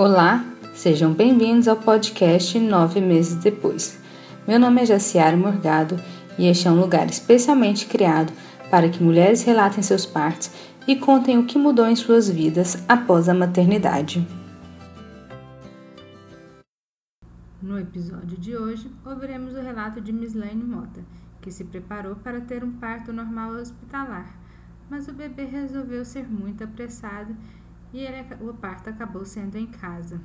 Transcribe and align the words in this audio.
Olá, 0.00 0.44
sejam 0.76 1.12
bem-vindos 1.12 1.66
ao 1.66 1.74
podcast 1.74 2.56
Nove 2.60 3.00
Meses 3.00 3.34
Depois. 3.34 4.00
Meu 4.46 4.56
nome 4.56 4.80
é 4.82 4.86
Jaciara 4.86 5.36
Morgado 5.36 5.96
e 6.38 6.46
este 6.46 6.68
é 6.68 6.70
um 6.70 6.78
lugar 6.78 7.10
especialmente 7.10 7.84
criado 7.84 8.32
para 8.70 8.88
que 8.88 9.02
mulheres 9.02 9.42
relatem 9.42 9.82
seus 9.82 10.06
partos 10.06 10.52
e 10.86 10.94
contem 10.94 11.36
o 11.36 11.46
que 11.46 11.58
mudou 11.58 11.84
em 11.84 11.96
suas 11.96 12.30
vidas 12.30 12.84
após 12.88 13.28
a 13.28 13.34
maternidade. 13.34 14.24
No 17.60 17.76
episódio 17.76 18.38
de 18.38 18.56
hoje, 18.56 18.88
ouviremos 19.04 19.54
o 19.54 19.60
relato 19.60 20.00
de 20.00 20.12
Miss 20.12 20.32
Lane 20.32 20.62
Mota, 20.62 21.00
que 21.40 21.50
se 21.50 21.64
preparou 21.64 22.14
para 22.14 22.40
ter 22.40 22.62
um 22.62 22.70
parto 22.70 23.12
normal 23.12 23.50
hospitalar, 23.54 24.32
mas 24.88 25.08
o 25.08 25.12
bebê 25.12 25.42
resolveu 25.42 26.04
ser 26.04 26.30
muito 26.30 26.62
apressado 26.62 27.34
e 27.92 28.00
ele, 28.00 28.24
o 28.40 28.54
parto 28.54 28.90
acabou 28.90 29.24
sendo 29.24 29.56
em 29.56 29.66
casa. 29.66 30.20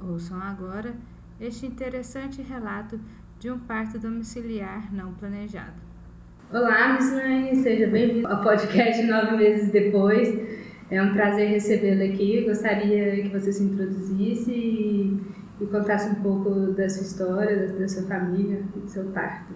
Ouçam 0.00 0.40
agora 0.40 0.94
este 1.40 1.66
interessante 1.66 2.42
relato 2.42 2.98
de 3.38 3.50
um 3.50 3.58
parto 3.58 3.98
domiciliar 3.98 4.92
não 4.92 5.14
planejado. 5.14 5.90
Olá, 6.52 6.94
Miss 6.94 7.12
Lane, 7.12 7.56
seja 7.56 7.86
bem-vindo 7.86 8.26
ao 8.26 8.42
podcast 8.42 9.02
Nove 9.04 9.36
Meses 9.36 9.70
Depois. 9.70 10.28
É 10.90 11.00
um 11.00 11.12
prazer 11.12 11.48
recebê-la 11.48 12.12
aqui. 12.12 12.44
Gostaria 12.44 13.22
que 13.22 13.28
você 13.28 13.52
se 13.52 13.62
introduzisse 13.62 14.50
e, 14.50 15.20
e 15.60 15.66
contasse 15.66 16.10
um 16.10 16.16
pouco 16.16 16.72
da 16.72 16.88
sua 16.88 17.02
história, 17.02 17.68
da, 17.68 17.88
sua 17.88 18.02
família 18.08 18.62
do 18.74 18.88
seu 18.88 19.04
parto. 19.12 19.54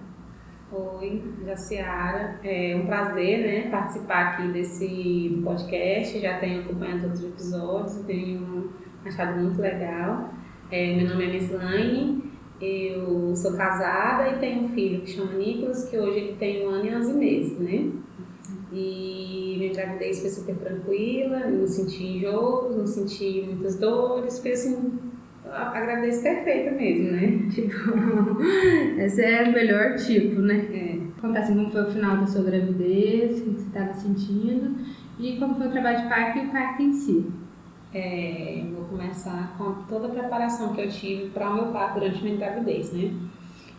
Oi, 0.72 1.22
Jaciara. 1.44 2.40
É 2.42 2.74
um 2.74 2.86
prazer 2.86 3.38
né, 3.40 3.70
participar 3.70 4.32
aqui 4.32 4.48
desse 4.48 5.40
podcast. 5.44 6.18
Já 6.18 6.38
tenho 6.38 6.62
acompanhado 6.62 7.04
outros 7.04 7.24
episódios, 7.24 7.96
tenho 8.06 8.72
achado 9.04 9.40
muito 9.40 9.60
legal. 9.60 10.32
É, 10.70 10.96
meu 10.96 11.10
nome 11.10 11.24
é 11.24 11.32
Mislaine, 11.32 12.32
eu 12.60 13.36
sou 13.36 13.54
casada 13.56 14.30
e 14.30 14.38
tenho 14.38 14.64
um 14.64 14.68
filho 14.70 15.02
que 15.02 15.10
chama 15.10 15.34
Nicolas, 15.34 15.88
que 15.88 15.98
hoje 15.98 16.18
ele 16.18 16.36
tem 16.36 16.66
um 16.66 16.70
ano 16.70 16.86
e 16.86 16.96
onze 16.96 17.12
meses, 17.12 17.58
né? 17.58 17.92
E 18.72 19.56
minha 19.58 19.72
gravidez 19.72 20.20
foi 20.20 20.30
super 20.30 20.56
tranquila, 20.56 21.40
não 21.40 21.66
senti 21.66 22.04
enjoos, 22.04 22.74
não 22.74 22.86
senti 22.86 23.42
muitas 23.46 23.78
dores, 23.78 24.40
foi 24.40 24.52
assim, 24.52 24.98
a 25.54 25.80
gravidez 25.80 26.20
perfeita 26.22 26.72
mesmo, 26.72 27.12
né? 27.12 27.48
Tipo, 27.50 28.40
esse 29.00 29.22
é 29.22 29.44
o 29.44 29.52
melhor 29.52 29.94
tipo, 29.96 30.40
né? 30.40 30.66
É. 30.72 31.20
Contar 31.20 31.40
assim 31.40 31.54
como 31.54 31.70
foi 31.70 31.82
o 31.82 31.90
final 31.90 32.16
da 32.16 32.26
sua 32.26 32.42
gravidez, 32.42 33.40
o 33.40 33.44
que 33.44 33.50
você 33.50 33.66
estava 33.66 33.94
sentindo 33.94 34.76
e 35.18 35.36
como 35.38 35.54
foi 35.54 35.68
o 35.68 35.70
trabalho 35.70 36.02
de 36.02 36.08
parto 36.08 36.38
e 36.38 36.46
o 36.46 36.50
parto 36.50 36.82
em 36.82 36.92
si. 36.92 37.30
É, 37.94 38.64
vou 38.74 38.84
começar 38.86 39.54
com 39.56 39.72
toda 39.88 40.08
a 40.08 40.10
preparação 40.10 40.74
que 40.74 40.80
eu 40.80 40.88
tive 40.88 41.30
para 41.30 41.48
o 41.48 41.54
meu 41.54 41.66
parto 41.66 42.00
durante 42.00 42.18
a 42.18 42.22
minha 42.22 42.36
gravidez, 42.36 42.92
né? 42.92 43.12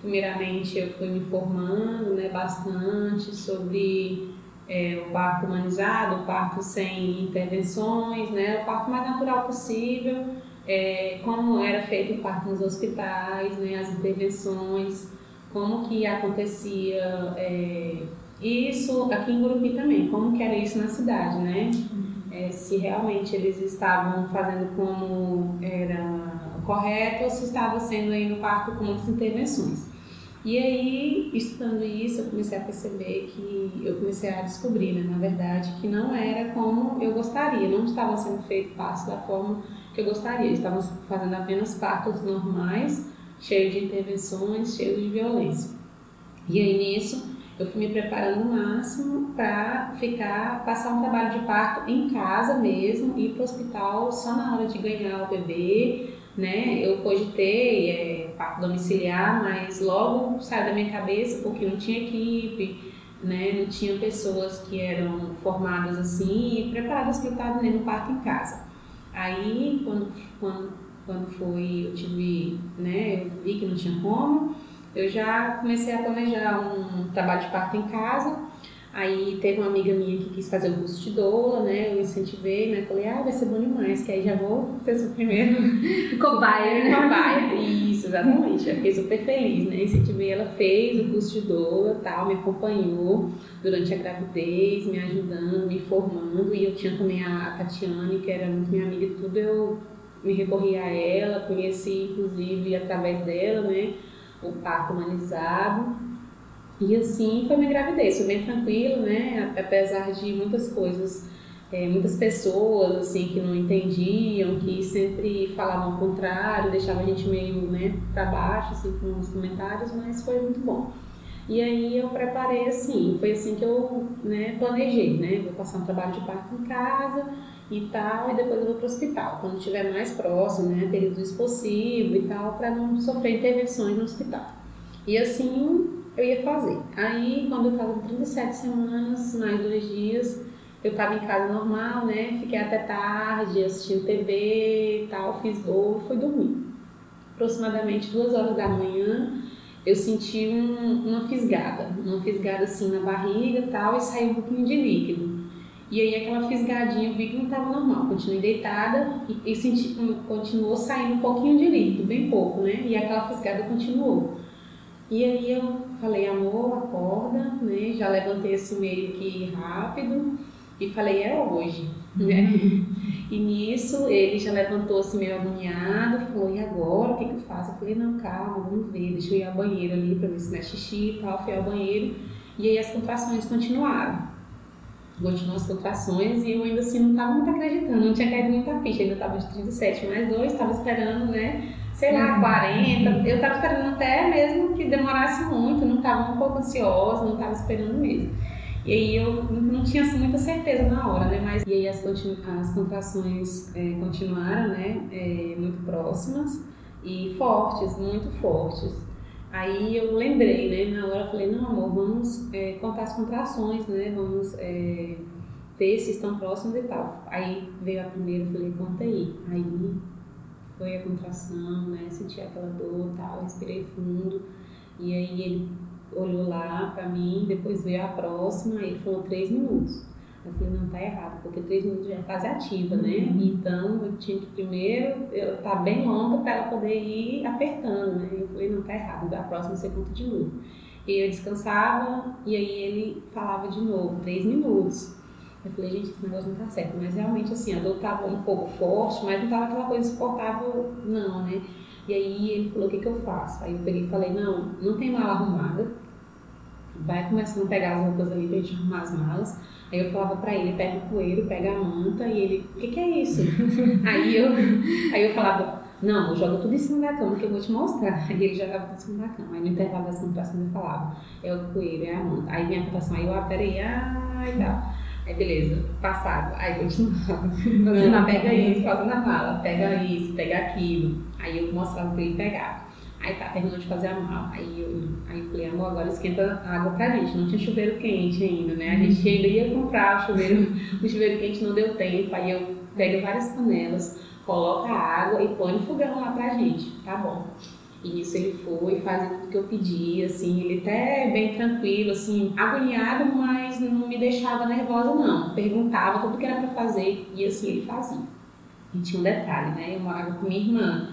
Primeiramente, 0.01 0.77
eu 0.77 0.93
fui 0.93 1.07
me 1.07 1.19
formando 1.25 2.15
né, 2.15 2.29
bastante 2.29 3.35
sobre 3.35 4.33
é, 4.69 5.03
o 5.05 5.11
parto 5.11 5.45
humanizado, 5.45 6.21
o 6.21 6.25
parto 6.25 6.61
sem 6.61 7.23
intervenções, 7.23 8.29
né, 8.31 8.61
o 8.61 8.65
parto 8.65 8.89
mais 8.89 9.05
natural 9.09 9.45
possível 9.45 10.25
é, 10.67 11.19
como 11.23 11.59
era 11.59 11.83
feito 11.83 12.13
o 12.13 12.17
parto 12.21 12.49
nos 12.49 12.61
hospitais, 12.61 13.57
né, 13.57 13.79
as 13.79 13.93
intervenções, 13.93 15.11
como 15.53 15.87
que 15.87 16.05
acontecia 16.05 17.33
é, 17.37 18.03
isso 18.41 19.11
aqui 19.11 19.31
em 19.31 19.41
Gurupi 19.41 19.69
também, 19.71 20.07
como 20.07 20.35
que 20.35 20.43
era 20.43 20.55
isso 20.55 20.77
na 20.77 20.87
cidade, 20.87 21.37
né? 21.39 21.71
É, 22.31 22.51
se 22.51 22.77
realmente 22.77 23.33
eles 23.33 23.61
estavam 23.61 24.27
fazendo 24.27 24.75
como 24.75 25.57
era 25.61 26.59
correto 26.65 27.23
ou 27.23 27.29
se 27.29 27.45
estava 27.45 27.79
sendo 27.79 28.11
aí 28.11 28.27
no 28.27 28.37
parto 28.37 28.75
com 28.75 28.83
muitas 28.83 29.07
intervenções. 29.07 29.87
E 30.43 30.59
aí, 30.59 31.31
estudando 31.33 31.83
isso, 31.83 32.21
eu 32.21 32.25
comecei 32.25 32.57
a 32.57 32.61
perceber 32.61 33.31
que 33.33 33.81
eu 33.83 33.95
comecei 33.95 34.29
a 34.29 34.41
descobrir, 34.41 34.93
né, 34.93 35.09
na 35.09 35.17
verdade, 35.17 35.71
que 35.79 35.87
não 35.87 36.13
era 36.13 36.51
como 36.51 37.01
eu 37.01 37.13
gostaria, 37.13 37.67
não 37.67 37.85
estava 37.85 38.15
sendo 38.17 38.43
feito 38.43 38.75
passo 38.75 39.07
da 39.07 39.17
forma 39.17 39.63
que 39.95 40.01
eu 40.01 40.05
gostaria. 40.05 40.51
Estávamos 40.51 40.91
fazendo 41.07 41.33
apenas 41.33 41.75
partos 41.75 42.21
normais, 42.21 43.09
cheios 43.39 43.73
de 43.73 43.85
intervenções, 43.85 44.75
cheios 44.75 45.01
de 45.01 45.09
violência. 45.09 45.75
E 46.47 46.59
aí 46.59 46.77
nisso 46.77 47.33
eu 47.57 47.65
fui 47.65 47.87
me 47.87 47.93
preparando 47.93 48.41
o 48.41 48.53
máximo 48.53 49.33
para 49.33 49.95
ficar, 49.97 50.65
passar 50.65 50.93
um 50.93 51.01
trabalho 51.01 51.39
de 51.39 51.45
parto 51.45 51.89
em 51.89 52.09
casa 52.09 52.59
mesmo, 52.59 53.17
ir 53.17 53.29
para 53.29 53.41
o 53.41 53.43
hospital 53.45 54.11
só 54.11 54.35
na 54.35 54.55
hora 54.55 54.67
de 54.67 54.77
ganhar 54.77 55.23
o 55.23 55.27
bebê, 55.27 56.09
né? 56.37 56.79
Eu 56.85 56.97
cogitei 56.97 57.89
é, 57.89 58.33
parto 58.37 58.59
domiciliar, 58.59 59.41
mas 59.41 59.79
logo 59.79 60.41
saiu 60.41 60.65
da 60.65 60.73
minha 60.73 60.91
cabeça 60.91 61.41
porque 61.41 61.65
não 61.65 61.77
tinha 61.77 62.03
equipe, 62.03 62.93
né? 63.23 63.53
Não 63.57 63.67
tinha 63.67 63.97
pessoas 63.99 64.59
que 64.67 64.81
eram 64.81 65.33
formadas 65.41 65.97
assim 65.97 66.59
e 66.59 66.69
preparadas 66.71 67.19
para 67.19 67.31
estar 67.31 67.63
no 67.63 67.79
parto 67.79 68.11
em 68.11 68.19
casa. 68.19 68.64
Aí, 69.15 69.81
quando, 69.85 70.11
quando, 70.39 70.73
quando 71.05 71.27
foi, 71.37 71.87
eu 71.87 71.95
tive, 71.95 72.59
né, 72.77 73.23
eu 73.23 73.43
vi 73.43 73.59
que 73.59 73.65
não 73.65 73.75
tinha 73.75 73.99
como, 74.01 74.55
eu 74.93 75.07
já 75.09 75.57
comecei 75.57 75.95
a 75.95 76.03
planejar 76.03 76.59
um 76.59 77.09
trabalho 77.11 77.41
de 77.41 77.47
parto 77.47 77.77
em 77.77 77.83
casa. 77.83 78.44
Aí 78.95 79.39
teve 79.41 79.59
uma 79.59 79.67
amiga 79.67 79.93
minha 79.93 80.17
que 80.17 80.29
quis 80.29 80.49
fazer 80.49 80.69
o 80.69 80.75
curso 80.75 81.03
de 81.03 81.09
doula, 81.09 81.63
né? 81.63 81.93
Eu 81.93 81.99
incentivei, 81.99 82.71
né? 82.71 82.83
Falei, 82.83 83.05
ah, 83.05 83.23
vai 83.23 83.31
ser 83.33 83.47
bom 83.47 83.59
demais, 83.59 84.05
que 84.05 84.11
aí 84.13 84.23
já 84.23 84.35
vou 84.35 84.73
ser 84.85 84.97
seu 84.97 85.09
primeiro 85.09 85.57
cobaia, 86.17 86.85
né? 86.85 86.95
Cobaia, 86.95 87.55
isso, 87.55 88.07
exatamente. 88.07 88.69
Eu 88.69 88.75
fiquei 88.77 88.93
super 88.93 89.25
feliz, 89.25 89.67
né? 89.67 89.83
Incentivei, 89.83 90.29
ela 90.29 90.45
fez 90.45 91.01
o 91.01 91.09
curso 91.11 91.41
de 91.41 91.45
doula, 91.45 91.99
tal, 92.01 92.27
me 92.27 92.35
acompanhou 92.35 93.31
durante 93.61 93.93
a 93.93 93.97
gravidez, 93.97 94.85
me 94.85 94.97
ajudando, 94.97 95.67
me 95.67 95.81
formando. 95.81 96.55
E 96.55 96.63
eu 96.63 96.73
tinha 96.73 96.97
também 96.97 97.21
a 97.21 97.53
Tatiane, 97.57 98.19
que 98.19 98.31
era 98.31 98.47
muito 98.47 98.71
minha 98.71 98.85
amiga 98.85 99.07
e 99.07 99.09
tudo, 99.09 99.35
eu 99.35 99.77
me 100.23 100.31
recorri 100.31 100.77
a 100.77 100.87
ela, 100.87 101.41
conheci, 101.41 102.11
inclusive, 102.13 102.73
através 102.77 103.25
dela, 103.25 103.67
né? 103.67 103.91
O 104.41 104.53
parto 104.53 104.93
humanizado. 104.93 106.14
E 106.79 106.95
assim 106.95 107.45
foi 107.47 107.55
minha 107.57 107.69
gravidez, 107.69 108.17
foi 108.17 108.27
bem 108.27 108.43
tranquilo, 108.43 109.01
né? 109.01 109.53
Apesar 109.57 110.11
de 110.11 110.33
muitas 110.33 110.73
coisas, 110.73 111.29
é, 111.71 111.87
muitas 111.87 112.17
pessoas 112.17 112.97
assim 112.97 113.29
que 113.29 113.39
não 113.39 113.55
entendiam, 113.55 114.59
que 114.59 114.83
sempre 114.83 115.53
falavam 115.55 115.95
o 115.95 115.97
contrário, 115.97 116.71
deixavam 116.71 117.03
a 117.03 117.05
gente 117.05 117.27
meio, 117.27 117.61
né, 117.61 117.97
para 118.13 118.25
baixo 118.25 118.73
assim 118.73 118.97
com 118.99 119.19
os 119.19 119.29
comentários, 119.29 119.93
mas 119.93 120.23
foi 120.23 120.39
muito 120.41 120.59
bom. 120.59 120.91
E 121.47 121.61
aí 121.61 121.97
eu 121.97 122.09
preparei 122.09 122.67
assim, 122.67 123.17
foi 123.19 123.31
assim 123.31 123.55
que 123.55 123.63
eu, 123.63 124.07
né, 124.23 124.55
planejei, 124.57 125.17
né? 125.17 125.41
Vou 125.43 125.53
passar 125.53 125.77
um 125.77 125.85
trabalho 125.85 126.11
de 126.11 126.21
parto 126.21 126.55
em 126.55 126.65
casa 126.65 127.29
e 127.71 127.81
tal, 127.91 128.31
e 128.31 128.35
depois 128.35 128.59
eu 128.59 128.65
vou 128.65 128.75
para 128.75 128.83
o 128.83 128.85
hospital, 128.85 129.37
quando 129.39 129.57
estiver 129.57 129.91
mais 129.93 130.11
próximo, 130.11 130.69
né, 130.69 130.87
período 130.91 131.21
expulsivo 131.21 132.15
e 132.15 132.23
tal, 132.23 132.57
para 132.57 132.71
não 132.71 132.97
sofrer 132.97 133.37
intervenções 133.37 133.95
no 133.95 134.03
hospital. 134.03 134.53
E 135.07 135.17
assim 135.17 135.94
eu 136.17 136.23
ia 136.23 136.43
fazer. 136.43 136.77
Aí, 136.95 137.47
quando 137.49 137.65
eu 137.65 137.71
estava 137.71 137.93
com 137.93 138.07
37 138.07 138.55
semanas, 138.55 139.35
mais 139.35 139.59
dois 139.59 139.87
dias, 139.87 140.45
eu 140.83 140.91
estava 140.91 141.15
em 141.15 141.27
casa 141.27 141.51
normal, 141.51 142.05
né? 142.05 142.37
Fiquei 142.39 142.59
até 142.59 142.79
tarde 142.79 143.63
assistindo 143.63 144.05
TV 144.05 145.03
e 145.03 145.07
tal, 145.07 145.41
fiz 145.41 145.59
bolo, 145.59 146.01
fui 146.07 146.15
dormir. 146.15 146.57
Aproximadamente 147.33 148.11
duas 148.11 148.33
horas 148.33 148.55
da 148.55 148.67
manhã, 148.67 149.41
eu 149.85 149.95
senti 149.95 150.47
um, 150.47 151.07
uma 151.07 151.27
fisgada, 151.27 151.89
uma 152.05 152.21
fisgada 152.21 152.63
assim 152.63 152.91
na 152.91 152.99
barriga 152.99 153.59
e 153.59 153.67
tal, 153.67 153.97
e 153.97 153.99
saiu 153.99 154.29
um 154.29 154.35
pouquinho 154.35 154.65
de 154.65 154.75
líquido. 154.75 155.35
E 155.91 156.01
aí 156.01 156.15
aquela 156.15 156.47
fisgadinha, 156.47 157.09
eu 157.09 157.15
vi 157.15 157.29
que 157.29 157.37
não 157.37 157.45
estava 157.45 157.71
normal. 157.71 158.07
Continuei 158.07 158.39
deitada 158.39 159.21
e, 159.29 159.51
e 159.51 159.55
senti, 159.55 159.95
continuou 160.27 160.75
saindo 160.75 161.15
um 161.15 161.19
pouquinho 161.19 161.57
de 161.57 161.67
líquido, 161.67 162.07
bem 162.07 162.29
pouco, 162.29 162.61
né? 162.61 162.81
E 162.85 162.95
aquela 162.95 163.27
fisgada 163.27 163.63
continuou. 163.63 164.39
E 165.09 165.23
aí 165.23 165.51
eu 165.51 165.81
falei, 166.01 166.27
amor, 166.27 166.77
acorda, 166.79 167.39
né? 167.61 167.93
Já 167.93 168.09
levantei 168.09 168.55
assim 168.55 168.79
meio 168.79 169.11
que 169.13 169.51
rápido 169.55 170.39
e 170.79 170.89
falei, 170.89 171.23
é 171.23 171.39
hoje, 171.39 171.89
né? 172.15 172.41
Uhum. 172.41 172.85
E 173.29 173.39
nisso 173.39 174.07
ele 174.07 174.39
já 174.39 174.51
levantou 174.51 174.99
assim 174.99 175.19
meio 175.19 175.35
agoniado, 175.35 176.25
falou, 176.25 176.55
e 176.55 176.59
agora, 176.59 177.13
o 177.13 177.17
que, 177.17 177.25
que 177.25 177.33
eu 177.35 177.39
faço? 177.39 177.71
Eu 177.71 177.75
falei, 177.75 177.95
não, 177.95 178.19
calma, 178.19 178.67
vamos 178.67 178.91
ver, 178.91 179.13
deixa 179.13 179.33
eu 179.33 179.39
ir 179.39 179.43
ao 179.43 179.53
banheiro 179.53 179.93
ali 179.93 180.15
pra 180.15 180.29
ver 180.29 180.39
se 180.39 180.51
não 180.51 180.59
é 180.59 180.61
xixi 180.61 181.17
e 181.17 181.19
tal. 181.21 181.43
Fui 181.43 181.55
ao 181.55 181.63
banheiro 181.63 182.15
e 182.57 182.69
aí 182.69 182.77
as 182.77 182.91
contrações 182.91 183.45
continuaram. 183.45 184.35
Continuam 185.21 185.55
as 185.55 185.65
contrações 185.67 186.43
e 186.43 186.51
eu 186.51 186.63
ainda 186.63 186.81
assim 186.81 186.99
não 186.99 187.11
estava 187.11 187.33
muito 187.33 187.49
acreditando, 187.49 188.05
não 188.05 188.13
tinha 188.13 188.29
caído 188.29 188.49
muita 188.49 188.79
ficha, 188.81 189.03
ainda 189.03 189.13
estava 189.13 189.37
de 189.37 189.47
37 189.53 190.07
mais 190.07 190.27
2, 190.27 190.51
estava 190.51 190.71
esperando, 190.71 191.31
né? 191.31 191.73
Sei 191.95 192.11
lá, 192.11 192.39
40. 192.39 193.09
Uhum. 193.09 193.25
Eu 193.25 193.35
estava 193.37 193.55
esperando 193.55 193.95
até 193.95 194.29
mesmo 194.29 194.75
que 194.75 194.85
demorasse 194.85 195.45
muito, 195.45 195.85
não 195.85 195.97
estava 195.97 196.33
um 196.33 196.37
pouco 196.37 196.59
ansiosa, 196.59 197.23
não 197.23 197.33
estava 197.33 197.53
esperando 197.53 197.97
mesmo. 197.97 198.35
E 198.85 198.91
aí 198.91 199.15
eu 199.15 199.43
não 199.45 199.83
tinha 199.83 200.03
assim, 200.03 200.19
muita 200.19 200.37
certeza 200.37 200.83
na 200.83 201.11
hora, 201.11 201.25
né? 201.25 201.41
Mas 201.43 201.63
e 201.65 201.73
aí 201.73 201.87
as, 201.87 202.05
as 202.05 202.73
contrações 202.73 203.75
é, 203.75 203.95
continuaram, 203.99 204.67
né? 204.69 205.01
É, 205.11 205.55
muito 205.57 205.83
próximas 205.83 206.63
e 207.03 207.33
fortes, 207.37 207.97
muito 207.97 208.29
fortes. 208.39 208.93
Aí 209.51 209.97
eu 209.97 210.13
lembrei, 210.15 210.69
né? 210.69 210.99
Na 210.99 211.07
hora 211.07 211.21
eu 211.21 211.31
falei, 211.31 211.51
não 211.51 211.65
amor, 211.65 211.95
vamos 211.95 212.53
é, 212.53 212.73
contar 212.73 213.03
as 213.03 213.13
contrações, 213.13 213.87
né? 213.87 214.11
Vamos 214.13 214.53
é, 214.59 215.15
ver 215.79 215.97
se 215.97 216.11
estão 216.11 216.37
próximas 216.37 216.75
e 216.75 216.87
tal. 216.87 217.23
Aí 217.27 217.67
veio 217.81 218.01
a 218.01 218.03
primeira, 218.03 218.43
eu 218.43 218.51
falei, 218.51 218.73
conta 218.77 219.03
aí. 219.03 219.33
Aí 219.49 219.65
foi 220.77 220.97
a 220.97 221.03
contração, 221.03 221.81
né? 221.87 222.07
Senti 222.09 222.41
aquela 222.41 222.67
dor 222.67 223.13
tal, 223.17 223.43
respirei 223.43 223.83
fundo. 223.95 224.41
E 224.99 225.13
aí 225.13 225.41
ele 225.41 225.69
olhou 226.13 226.47
lá 226.47 226.91
pra 226.95 227.07
mim, 227.09 227.45
depois 227.47 227.83
veio 227.83 228.03
a 228.03 228.09
próxima, 228.09 228.81
ele 228.81 228.99
falou 228.99 229.23
três 229.23 229.49
minutos. 229.49 230.05
Eu 230.45 230.53
falei, 230.53 230.73
não, 230.73 230.87
tá 230.89 231.01
errado, 231.01 231.41
porque 231.41 231.59
três 231.61 231.83
minutos 231.83 232.07
já 232.07 232.15
é 232.15 232.21
fase 232.21 232.45
ativa, 232.45 232.95
né? 232.95 233.09
Uhum. 233.09 233.41
Então 233.41 234.05
eu 234.05 234.17
tinha 234.17 234.39
que 234.39 234.45
primeiro, 234.45 235.23
eu 235.31 235.57
tá 235.63 235.75
bem 235.77 236.05
longa 236.05 236.43
para 236.43 236.51
ela 236.53 236.67
poder 236.67 237.03
ir 237.03 237.45
apertando, 237.47 238.19
né? 238.19 238.29
Eu 238.31 238.47
falei, 238.49 238.69
não, 238.69 238.83
tá 238.83 238.93
errado, 238.93 239.29
da 239.29 239.41
próxima 239.43 239.75
você 239.75 239.89
conta 239.89 240.11
de 240.11 240.23
novo. 240.23 240.51
E 241.07 241.23
eu 241.23 241.29
descansava, 241.29 242.35
e 242.45 242.55
aí 242.55 242.81
ele 242.83 243.23
falava 243.33 243.67
de 243.67 243.81
novo, 243.81 244.19
três 244.21 244.45
minutos. 244.45 245.15
Eu 245.65 245.71
falei, 245.71 245.91
gente, 245.91 246.09
esse 246.11 246.23
negócio 246.23 246.49
não 246.49 246.57
tá 246.57 246.69
certo. 246.69 246.95
Mas 247.01 247.15
realmente, 247.15 247.51
assim, 247.51 247.73
a 247.75 247.79
dor 247.79 247.97
tava 247.99 248.27
um 248.27 248.43
pouco 248.43 248.67
forte, 248.77 249.25
mas 249.25 249.41
não 249.41 249.49
tava 249.49 249.65
aquela 249.65 249.85
coisa 249.85 250.07
insuportável, 250.07 250.93
não, 251.05 251.43
né? 251.43 251.61
E 252.07 252.13
aí 252.13 252.51
ele 252.51 252.69
falou, 252.69 252.87
o 252.87 252.91
que 252.91 252.99
que 252.99 253.07
eu 253.07 253.19
faço? 253.21 253.63
Aí 253.63 253.73
eu 253.73 253.79
peguei 253.79 254.05
e 254.05 254.07
falei, 254.07 254.31
não, 254.31 254.73
não 254.79 254.97
tem 254.97 255.11
mala 255.11 255.33
arrumada. 255.33 255.87
Vai 256.97 257.27
começando 257.27 257.65
a 257.65 257.69
pegar 257.69 257.97
as 257.97 258.05
roupas 258.05 258.31
ali 258.31 258.47
pra 258.47 258.57
gente 258.57 258.75
arrumar 258.75 259.01
as 259.01 259.17
malas. 259.17 259.61
Aí 259.91 259.99
eu 259.99 260.11
falava 260.11 260.37
pra 260.37 260.53
ele, 260.53 260.77
pega 260.77 260.97
o 260.97 261.09
coelho, 261.09 261.47
pega 261.47 261.71
a 261.71 261.79
manta, 261.83 262.27
e 262.27 262.39
ele, 262.39 262.69
o 262.75 262.79
que 262.79 262.87
que 262.89 262.99
é 262.99 263.21
isso? 263.21 263.41
aí, 264.07 264.37
eu, 264.37 264.51
aí 265.13 265.27
eu 265.27 265.33
falava, 265.33 265.83
não, 266.01 266.35
joga 266.35 266.57
tudo 266.57 266.73
em 266.73 266.77
cima 266.77 267.07
da 267.07 267.17
cama 267.17 267.35
que 267.35 267.43
eu 267.43 267.49
vou 267.49 267.59
te 267.59 267.71
mostrar. 267.71 268.25
Aí 268.29 268.43
ele 268.43 268.53
jogava 268.53 268.85
tudo 268.85 268.93
em 268.93 268.99
cima 268.99 269.27
da 269.27 269.33
cama. 269.33 269.55
Aí 269.55 269.61
no 269.61 269.67
intervalo 269.67 270.05
das 270.05 270.19
contrações 270.19 270.63
eu 270.63 270.69
falava, 270.69 271.17
é 271.43 271.53
o 271.53 271.59
coelho, 271.73 272.05
é 272.05 272.15
a 272.15 272.23
manta. 272.23 272.51
Aí 272.51 272.67
minha 272.67 272.85
contração, 272.85 273.17
aí 273.17 273.25
eu, 273.25 273.33
ah, 273.33 273.41
peraí, 273.41 273.79
ah, 273.79 274.43
e 274.47 274.57
tal. 274.57 275.04
Aí 275.25 275.33
beleza, 275.33 275.83
passado. 276.01 276.53
Aí 276.57 276.75
continuava. 276.75 277.49
Fazendo, 277.49 278.25
pega 278.25 278.53
isso, 278.53 278.83
fazendo 278.83 279.11
a 279.11 279.15
mala, 279.21 279.59
pega 279.59 280.03
isso, 280.03 280.33
pega 280.33 280.57
aquilo. 280.57 281.23
Aí 281.39 281.57
eu 281.57 281.73
mostrava 281.73 282.11
pra 282.11 282.21
ele 282.21 282.35
pegar. 282.35 282.85
Aí 283.19 283.33
tá, 283.35 283.49
terminou 283.49 283.79
de 283.79 283.87
fazer 283.87 284.07
a 284.07 284.19
mala. 284.19 284.51
Aí 284.53 284.81
eu, 284.81 285.09
aí 285.27 285.39
eu 285.39 285.49
falei, 285.49 285.69
amor, 285.69 285.87
agora 285.87 286.09
esquenta 286.09 286.61
a 286.63 286.75
água 286.75 286.91
pra 286.91 287.09
gente. 287.09 287.35
Não 287.35 287.47
tinha 287.47 287.57
chuveiro 287.57 287.97
quente 287.97 288.43
ainda, 288.43 288.75
né? 288.75 288.91
A 288.91 288.95
gente 288.97 289.27
ainda 289.27 289.47
ia 289.47 289.73
comprar 289.73 290.19
o 290.19 290.25
chuveiro, 290.27 290.71
o 291.01 291.09
chuveiro 291.09 291.39
quente 291.39 291.63
não 291.63 291.73
deu 291.73 291.95
tempo. 291.95 292.35
Aí 292.35 292.51
eu 292.51 292.75
pego 292.95 293.25
várias 293.25 293.49
panelas, 293.49 294.23
coloco 294.45 294.87
a 294.87 294.95
água 294.95 295.41
e 295.41 295.55
põe 295.55 295.73
no 295.73 295.79
fogão 295.79 296.21
lá 296.21 296.33
pra 296.33 296.53
gente. 296.53 296.91
Tá 297.03 297.17
bom. 297.17 297.47
E 298.05 298.21
isso 298.21 298.37
ele 298.37 298.53
foi, 298.63 298.99
fazia 298.99 299.29
tudo 299.29 299.47
que 299.47 299.57
eu 299.57 299.63
pedia, 299.63 300.27
assim, 300.27 300.61
ele 300.61 300.81
até 300.81 301.31
bem 301.31 301.55
tranquilo, 301.55 302.11
assim, 302.11 302.53
agoniado, 302.55 303.35
mas 303.35 303.79
não 303.79 304.07
me 304.07 304.19
deixava 304.19 304.67
nervosa, 304.67 305.15
não. 305.15 305.55
Perguntava 305.55 306.19
tudo 306.19 306.37
que 306.37 306.45
era 306.45 306.61
para 306.61 306.69
fazer 306.69 307.27
e 307.35 307.43
assim 307.43 307.69
ele 307.69 307.81
fazia. 307.81 308.21
E 308.93 308.99
tinha 308.99 309.19
um 309.19 309.23
detalhe, 309.23 309.71
né? 309.71 309.95
Eu 309.95 310.01
morava 310.01 310.35
com 310.35 310.47
minha 310.47 310.61
irmã. 310.61 311.09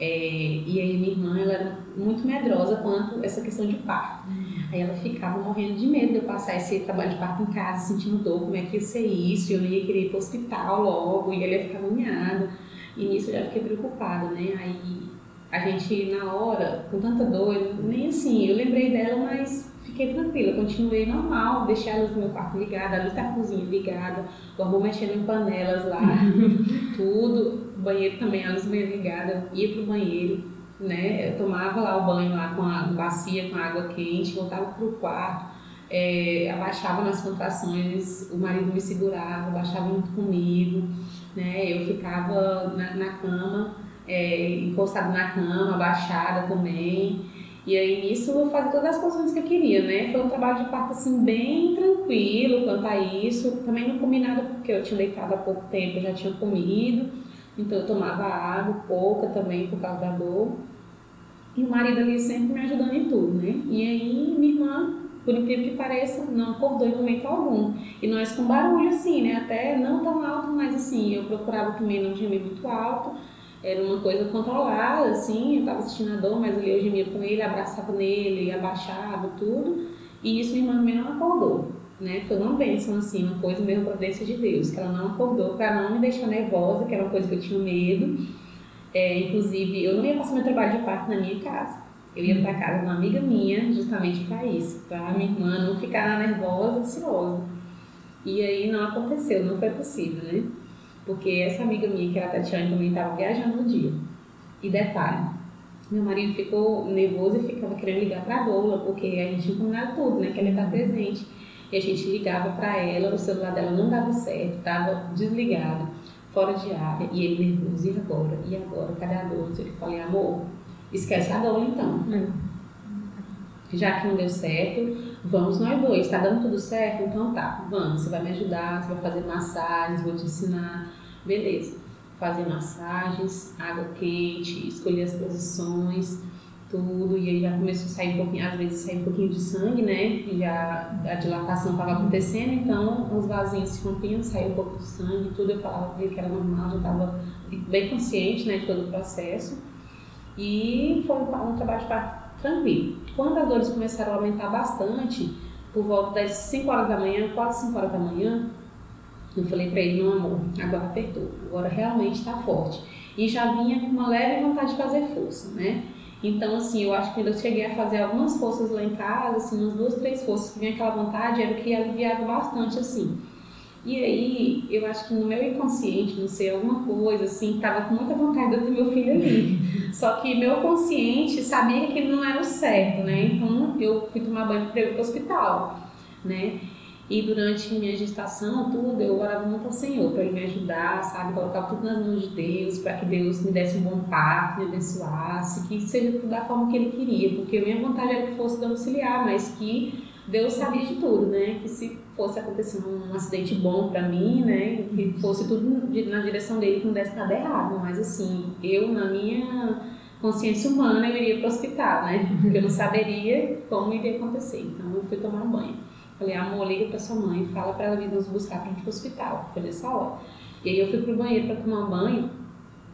É, 0.00 0.64
e 0.66 0.80
aí 0.80 0.98
minha 0.98 1.12
irmã, 1.12 1.38
ela 1.38 1.52
era 1.52 1.78
muito 1.96 2.26
medrosa 2.26 2.76
quanto 2.78 3.24
essa 3.24 3.40
questão 3.40 3.64
de 3.64 3.74
parto. 3.74 4.28
Aí 4.72 4.80
ela 4.80 4.94
ficava 4.94 5.40
morrendo 5.40 5.78
de 5.78 5.86
medo 5.86 6.08
de 6.08 6.16
eu 6.16 6.22
passar 6.22 6.56
esse 6.56 6.80
trabalho 6.80 7.10
de 7.10 7.16
parto 7.18 7.44
em 7.44 7.54
casa, 7.54 7.94
sentindo 7.94 8.16
dor, 8.16 8.40
como 8.40 8.56
é 8.56 8.62
que 8.62 8.78
ia 8.78 8.80
ser 8.80 9.06
isso, 9.06 9.52
eu 9.52 9.60
não 9.60 9.68
ia 9.68 9.86
querer 9.86 10.06
ir 10.06 10.08
para 10.08 10.16
o 10.16 10.18
hospital 10.18 10.82
logo, 10.82 11.32
e 11.32 11.44
ele 11.44 11.54
ia 11.54 11.62
ficar 11.68 11.78
agoniado. 11.78 12.48
E 12.96 13.04
nisso 13.04 13.30
eu 13.30 13.34
já 13.34 13.44
fiquei 13.44 13.62
preocupada, 13.62 14.30
né? 14.30 14.54
Aí 14.58 15.12
a 15.52 15.58
gente, 15.58 16.06
na 16.06 16.32
hora, 16.32 16.86
com 16.90 16.98
tanta 16.98 17.26
dor, 17.26 17.74
nem 17.82 18.06
assim, 18.06 18.46
eu 18.48 18.56
lembrei 18.56 18.90
dela, 18.90 19.22
mas 19.22 19.70
fiquei 19.84 20.14
tranquila, 20.14 20.54
continuei 20.54 21.04
normal, 21.04 21.66
deixei 21.66 21.92
a 21.92 21.96
luz 21.96 22.10
do 22.12 22.20
meu 22.20 22.30
quarto 22.30 22.56
ligada, 22.56 22.96
a 22.96 23.02
luz 23.02 23.12
da 23.12 23.24
cozinha 23.24 23.62
ligada, 23.66 24.24
o 24.56 24.62
amor 24.62 24.82
mexendo 24.82 25.14
em 25.14 25.24
panelas 25.24 25.86
lá, 25.86 26.00
tudo, 26.96 27.74
o 27.76 27.82
banheiro 27.82 28.18
também, 28.18 28.46
a 28.46 28.52
luz 28.52 28.64
meio 28.64 28.96
ligada, 28.96 29.50
ia 29.52 29.74
pro 29.74 29.84
banheiro, 29.84 30.42
né, 30.80 31.34
eu 31.34 31.36
tomava 31.36 31.82
lá 31.82 31.98
o 31.98 32.06
banho 32.06 32.30
lá 32.30 32.54
com 32.54 32.62
a 32.62 32.84
bacia, 32.84 33.50
com 33.50 33.56
a 33.56 33.66
água 33.66 33.88
quente, 33.88 34.32
voltava 34.32 34.72
pro 34.72 34.92
quarto, 34.92 35.52
é, 35.90 36.50
abaixava 36.50 37.02
nas 37.04 37.20
contrações, 37.20 38.30
o 38.32 38.38
marido 38.38 38.72
me 38.72 38.80
segurava, 38.80 39.48
abaixava 39.48 39.84
muito 39.84 40.10
comigo, 40.12 40.88
né, 41.36 41.70
eu 41.70 41.86
ficava 41.86 42.72
na, 42.74 42.94
na 42.94 43.12
cama, 43.18 43.82
é, 44.12 44.60
encostado 44.60 45.12
na 45.12 45.30
cama, 45.30 45.74
abaixada 45.74 46.46
também. 46.46 47.20
E 47.66 47.76
aí 47.76 48.02
nisso 48.02 48.32
eu 48.32 48.50
fazia 48.50 48.72
todas 48.72 48.96
as 48.96 49.02
posições 49.02 49.32
que 49.32 49.38
eu 49.38 49.44
queria, 49.44 49.82
né? 49.82 50.12
Foi 50.12 50.20
um 50.20 50.28
trabalho 50.28 50.64
de 50.64 50.70
parto 50.70 50.90
assim 50.90 51.24
bem 51.24 51.74
tranquilo 51.74 52.64
quanto 52.64 52.86
a 52.86 52.98
isso. 52.98 53.62
Também 53.64 53.88
não 53.88 53.98
comi 53.98 54.18
nada 54.18 54.42
porque 54.42 54.72
eu 54.72 54.82
tinha 54.82 54.98
deitado 54.98 55.34
há 55.34 55.38
pouco 55.38 55.62
tempo, 55.70 55.98
eu 55.98 56.02
já 56.02 56.12
tinha 56.12 56.32
comido. 56.34 57.10
Então 57.56 57.78
eu 57.78 57.86
tomava 57.86 58.24
água, 58.24 58.82
pouca 58.88 59.28
também 59.28 59.68
por 59.68 59.80
causa 59.80 60.00
da 60.00 60.10
dor. 60.10 60.52
E 61.56 61.62
o 61.62 61.70
marido 61.70 62.00
ali 62.00 62.18
sempre 62.18 62.52
me 62.52 62.60
ajudando 62.60 62.94
em 62.94 63.04
tudo, 63.04 63.34
né? 63.34 63.54
E 63.70 63.82
aí 63.82 64.34
minha 64.36 64.54
irmã, 64.54 64.94
por 65.24 65.34
incrível 65.34 65.70
que 65.70 65.76
pareça, 65.76 66.24
não 66.24 66.52
acordou 66.52 66.88
em 66.88 66.96
momento 66.96 67.28
algum. 67.28 67.74
E 68.02 68.08
nós 68.08 68.34
com 68.34 68.44
barulho 68.44 68.88
assim, 68.88 69.22
né? 69.22 69.36
Até 69.36 69.78
não 69.78 70.02
tão 70.02 70.24
alto, 70.24 70.50
mas 70.50 70.74
assim, 70.74 71.14
eu 71.14 71.24
procurava 71.24 71.72
também 71.72 72.02
não 72.02 72.16
gemir 72.16 72.40
muito 72.40 72.66
alto 72.66 73.12
era 73.62 73.82
uma 73.82 74.00
coisa 74.00 74.24
controlada, 74.24 75.10
assim, 75.10 75.58
eu 75.58 75.64
tava 75.64 75.78
assistindo 75.78 76.14
a 76.14 76.16
dor, 76.16 76.40
mas 76.40 76.56
eu 76.56 76.80
gemia 76.82 77.04
com 77.04 77.22
ele, 77.22 77.40
abraçava 77.40 77.92
nele, 77.92 78.50
abaixava, 78.50 79.28
tudo. 79.38 79.88
E 80.22 80.40
isso 80.40 80.52
minha 80.52 80.68
irmã 80.68 81.02
não 81.02 81.12
acordou, 81.12 81.70
né? 82.00 82.22
Foi 82.26 82.38
uma 82.38 82.54
bênção, 82.54 82.98
assim, 82.98 83.24
uma 83.24 83.38
coisa 83.38 83.62
mesmo 83.62 83.84
providência 83.84 84.26
de 84.26 84.36
Deus, 84.36 84.70
que 84.70 84.80
ela 84.80 84.90
não 84.90 85.12
acordou 85.12 85.54
para 85.54 85.80
não 85.80 85.92
me 85.92 86.00
deixar 86.00 86.26
nervosa, 86.26 86.86
que 86.86 86.94
era 86.94 87.04
uma 87.04 87.10
coisa 87.10 87.28
que 87.28 87.34
eu 87.36 87.40
tinha 87.40 87.58
medo. 87.58 88.26
É, 88.92 89.20
inclusive, 89.20 89.84
eu 89.84 89.96
não 89.96 90.04
ia 90.04 90.16
passar 90.16 90.34
meu 90.34 90.44
trabalho 90.44 90.78
de 90.78 90.84
parto 90.84 91.10
na 91.10 91.20
minha 91.20 91.40
casa. 91.40 91.82
Eu 92.14 92.24
ia 92.24 92.42
para 92.42 92.54
casa 92.54 92.78
de 92.80 92.84
uma 92.84 92.94
amiga 92.94 93.20
minha, 93.20 93.72
justamente 93.72 94.24
para 94.24 94.44
isso, 94.44 94.84
para 94.88 95.12
minha 95.12 95.30
irmã 95.30 95.66
não 95.66 95.78
ficar 95.78 96.18
nervosa, 96.18 96.80
ansiosa. 96.80 97.42
E 98.24 98.42
aí 98.42 98.70
não 98.70 98.84
aconteceu, 98.84 99.44
não 99.44 99.58
foi 99.58 99.70
possível, 99.70 100.22
né? 100.24 100.44
Porque 101.04 101.30
essa 101.46 101.62
amiga 101.64 101.88
minha, 101.88 102.12
que 102.12 102.18
era 102.18 102.28
a 102.28 102.30
Tatiana, 102.30 102.70
também 102.70 102.88
estava 102.88 103.16
viajando 103.16 103.56
no 103.56 103.64
dia. 103.64 103.92
E 104.62 104.70
detalhe, 104.70 105.26
meu 105.90 106.02
marido 106.02 106.34
ficou 106.34 106.86
nervoso 106.86 107.38
e 107.38 107.42
ficava 107.54 107.74
querendo 107.74 108.00
ligar 108.00 108.24
para 108.24 108.40
a 108.40 108.42
doula, 108.44 108.78
porque 108.78 109.06
a 109.06 109.30
gente 109.32 109.42
tinha 109.42 109.58
combinado 109.58 109.96
tudo, 109.96 110.20
né? 110.20 110.30
Que 110.32 110.40
ela 110.40 110.50
estar 110.50 110.70
presente. 110.70 111.26
E 111.72 111.76
a 111.76 111.80
gente 111.80 112.08
ligava 112.08 112.50
para 112.52 112.76
ela, 112.76 113.14
o 113.14 113.18
celular 113.18 113.52
dela 113.52 113.70
não 113.70 113.90
dava 113.90 114.12
certo, 114.12 114.58
estava 114.58 115.12
desligado, 115.14 115.88
fora 116.30 116.52
de 116.52 116.72
área. 116.72 117.08
E 117.10 117.24
ele 117.24 117.56
nervoso, 117.56 117.88
e 117.88 117.98
agora? 117.98 118.38
E 118.46 118.56
agora? 118.56 118.92
Cadê 118.92 119.14
a 119.14 119.24
doula? 119.24 119.50
Eu 119.58 119.72
falei, 119.80 120.00
amor, 120.00 120.42
esquece 120.92 121.32
a 121.32 121.38
doula 121.38 121.64
então. 121.64 122.04
É. 122.12 122.51
Já 123.72 124.00
que 124.00 124.08
não 124.08 124.16
deu 124.16 124.28
certo, 124.28 125.12
Vamos 125.24 125.60
nós 125.60 125.80
dois, 125.80 126.08
tá 126.08 126.18
dando 126.18 126.42
tudo 126.42 126.58
certo? 126.58 127.04
Então 127.04 127.32
tá, 127.32 127.64
vamos, 127.70 128.02
você 128.02 128.10
vai 128.10 128.22
me 128.24 128.30
ajudar, 128.30 128.82
você 128.82 128.92
vai 128.92 129.02
fazer 129.02 129.24
massagens, 129.24 130.02
vou 130.02 130.16
te 130.16 130.24
ensinar. 130.24 130.90
Beleza. 131.24 131.78
Fazer 132.18 132.48
massagens, 132.48 133.54
água 133.58 133.84
quente, 133.94 134.66
escolher 134.66 135.04
as 135.04 135.14
posições, 135.14 136.20
tudo. 136.68 137.16
E 137.16 137.28
aí 137.28 137.40
já 137.40 137.52
começou 137.52 137.86
a 137.86 137.88
sair 137.88 138.14
um 138.14 138.24
pouquinho, 138.24 138.48
às 138.48 138.54
vezes 138.54 138.80
sair 138.80 138.98
um 138.98 139.04
pouquinho 139.04 139.28
de 139.28 139.40
sangue, 139.40 139.82
né? 139.82 140.06
E 140.22 140.44
a 140.44 141.14
dilatação 141.20 141.72
estava 141.72 141.92
acontecendo, 141.92 142.52
então 142.52 143.16
os 143.16 143.26
vasinhos 143.26 143.70
se 143.70 143.86
rompiam, 143.86 144.22
saiu 144.24 144.50
um 144.50 144.54
pouco 144.54 144.78
de 144.78 144.84
sangue, 144.84 145.30
tudo. 145.36 145.52
Eu 145.52 145.60
falava 145.60 145.96
que 145.96 146.18
era 146.18 146.28
normal, 146.28 146.70
já 146.70 146.76
estava 146.78 147.20
bem 147.68 147.90
consciente, 147.90 148.48
né, 148.48 148.58
de 148.58 148.66
todo 148.66 148.88
o 148.88 148.88
processo. 148.88 149.62
E 150.36 151.04
foi 151.06 151.16
um 151.16 151.26
trabalho 151.56 151.82
de 151.82 151.86
tranquilo. 152.42 152.96
Quando 153.16 153.38
as 153.38 153.48
dores 153.48 153.68
começaram 153.70 154.12
a 154.12 154.16
aumentar 154.16 154.50
bastante, 154.50 155.34
por 155.72 155.84
volta 155.84 156.20
das 156.20 156.32
5 156.32 156.70
horas 156.70 156.88
da 156.88 156.98
manhã, 156.98 157.30
quase 157.34 157.66
5 157.66 157.78
horas 157.78 157.92
da 157.92 157.98
manhã, 157.98 158.50
eu 159.34 159.44
falei 159.44 159.70
para 159.70 159.80
ele, 159.80 160.02
meu 160.02 160.12
amor, 160.12 160.40
agora 160.62 160.84
apertou, 160.84 161.30
agora 161.46 161.68
realmente 161.68 162.18
está 162.18 162.36
forte. 162.38 162.82
E 163.16 163.28
já 163.28 163.52
vinha 163.52 163.80
com 163.80 163.86
uma 163.86 164.08
leve 164.08 164.42
vontade 164.42 164.72
de 164.72 164.76
fazer 164.76 165.06
força, 165.14 165.54
né? 165.54 165.84
Então, 166.22 166.56
assim, 166.56 166.84
eu 166.84 166.94
acho 166.94 167.08
que 167.08 167.14
quando 167.14 167.28
eu 167.28 167.34
cheguei 167.34 167.66
a 167.66 167.74
fazer 167.74 168.02
algumas 168.02 168.38
forças 168.38 168.70
lá 168.70 168.82
em 168.82 168.94
casa, 168.94 169.38
assim, 169.38 169.60
umas 169.60 169.74
duas, 169.74 169.94
três 169.96 170.24
forças 170.24 170.52
que 170.52 170.60
vinha 170.60 170.72
aquela 170.72 170.90
vontade, 170.90 171.42
era 171.42 171.52
o 171.52 171.62
que 171.62 171.74
aliviava 171.74 172.24
bastante, 172.24 172.78
assim. 172.78 173.18
E 173.84 173.96
aí, 173.96 174.64
eu 174.70 174.86
acho 174.86 175.08
que 175.08 175.14
no 175.14 175.26
meu 175.26 175.42
inconsciente, 175.42 176.20
não 176.20 176.28
sei, 176.28 176.50
alguma 176.50 176.84
coisa, 176.84 177.24
assim, 177.24 177.58
tava 177.60 177.88
com 177.88 177.94
muita 177.96 178.14
vontade 178.14 178.56
de 178.56 178.64
ter 178.64 178.70
meu 178.70 178.92
filho 178.92 179.12
ali. 179.12 179.58
Só 179.92 180.20
que 180.20 180.36
meu 180.36 180.60
consciente 180.60 181.42
sabia 181.42 181.88
que 181.88 182.02
não 182.02 182.24
era 182.24 182.40
o 182.40 182.44
certo, 182.44 183.04
né? 183.04 183.24
Então, 183.24 183.76
eu 183.80 184.08
fui 184.12 184.20
tomar 184.20 184.46
banho 184.46 184.70
para 184.70 184.80
ir 184.80 184.92
pro 184.92 185.00
hospital, 185.00 185.80
né? 186.24 186.60
E 187.10 187.22
durante 187.22 187.74
minha 187.74 187.96
gestação, 187.96 188.70
tudo, 188.70 189.02
eu 189.02 189.20
orava 189.20 189.46
muito 189.46 189.66
ao 189.66 189.72
Senhor 189.72 190.12
para 190.12 190.22
Ele 190.22 190.32
me 190.32 190.44
ajudar, 190.44 191.02
sabe? 191.02 191.34
Colocava 191.34 191.74
tudo 191.74 191.84
nas 191.84 192.06
mãos 192.06 192.22
de 192.22 192.28
Deus, 192.28 192.78
para 192.78 192.94
que 192.94 193.06
Deus 193.06 193.44
me 193.44 193.50
desse 193.50 193.78
um 193.78 193.82
bom 193.82 193.98
parto, 194.08 194.60
me 194.60 194.68
abençoasse, 194.68 195.66
que 195.66 195.80
seja 195.80 196.12
tudo 196.12 196.30
da 196.30 196.44
forma 196.44 196.70
que 196.70 196.76
Ele 196.76 196.92
queria, 196.92 197.34
porque 197.34 197.58
a 197.58 197.62
minha 197.62 197.80
vontade 197.80 198.12
era 198.12 198.28
que 198.28 198.36
fosse 198.36 198.60
domiciliar, 198.60 199.24
mas 199.24 199.56
que 199.58 200.04
Deus 200.28 200.52
sabia 200.52 200.86
de 200.86 200.94
tudo, 200.94 201.26
né? 201.26 201.58
Que 201.60 201.68
se 201.68 201.98
fosse 202.16 202.38
acontecer 202.38 202.82
um 202.86 203.14
acidente 203.14 203.54
bom 203.54 203.88
para 203.88 204.08
mim, 204.08 204.42
né? 204.44 204.86
Que 204.94 205.14
fosse 205.20 205.48
tudo 205.48 205.88
na 206.10 206.20
direção 206.20 206.58
dele, 206.58 206.80
que 206.80 206.86
não 206.86 206.94
desse 206.94 207.16
nada 207.16 207.34
errado. 207.34 207.78
Mas 207.80 207.98
assim, 207.98 208.54
eu, 208.62 208.88
na 208.88 209.10
minha 209.10 209.80
consciência 210.20 210.70
humana, 210.70 211.08
eu 211.08 211.16
iria 211.16 211.38
para 211.38 211.44
o 211.44 211.48
hospital, 211.48 212.04
né? 212.04 212.38
Porque 212.40 212.58
eu 212.58 212.62
não 212.62 212.70
saberia 212.70 213.62
como 213.68 213.92
iria 213.92 214.16
acontecer. 214.16 214.60
Então 214.60 214.92
eu 214.94 215.02
fui 215.04 215.16
tomar 215.16 215.42
um 215.42 215.50
banho. 215.50 215.76
Falei, 216.18 216.36
amor, 216.36 216.68
liga 216.68 216.86
pra 216.86 216.98
sua 216.98 217.16
mãe, 217.16 217.48
fala 217.48 217.72
pra 217.72 217.86
ela 217.86 217.96
vir 217.96 218.08
nos 218.08 218.28
buscar 218.28 218.60
pra 218.60 218.68
gente 218.68 218.78
ir 218.78 218.82
pro 218.82 218.90
hospital. 218.90 219.50
Foi 219.52 219.62
nessa 219.62 219.88
hora. 219.88 220.18
E 220.64 220.70
aí 220.70 220.78
eu 220.78 220.86
fui 220.88 221.02
pro 221.02 221.16
banheiro 221.16 221.46
pra 221.46 221.56
tomar 221.56 221.86
um 221.86 221.90
banho 221.90 222.30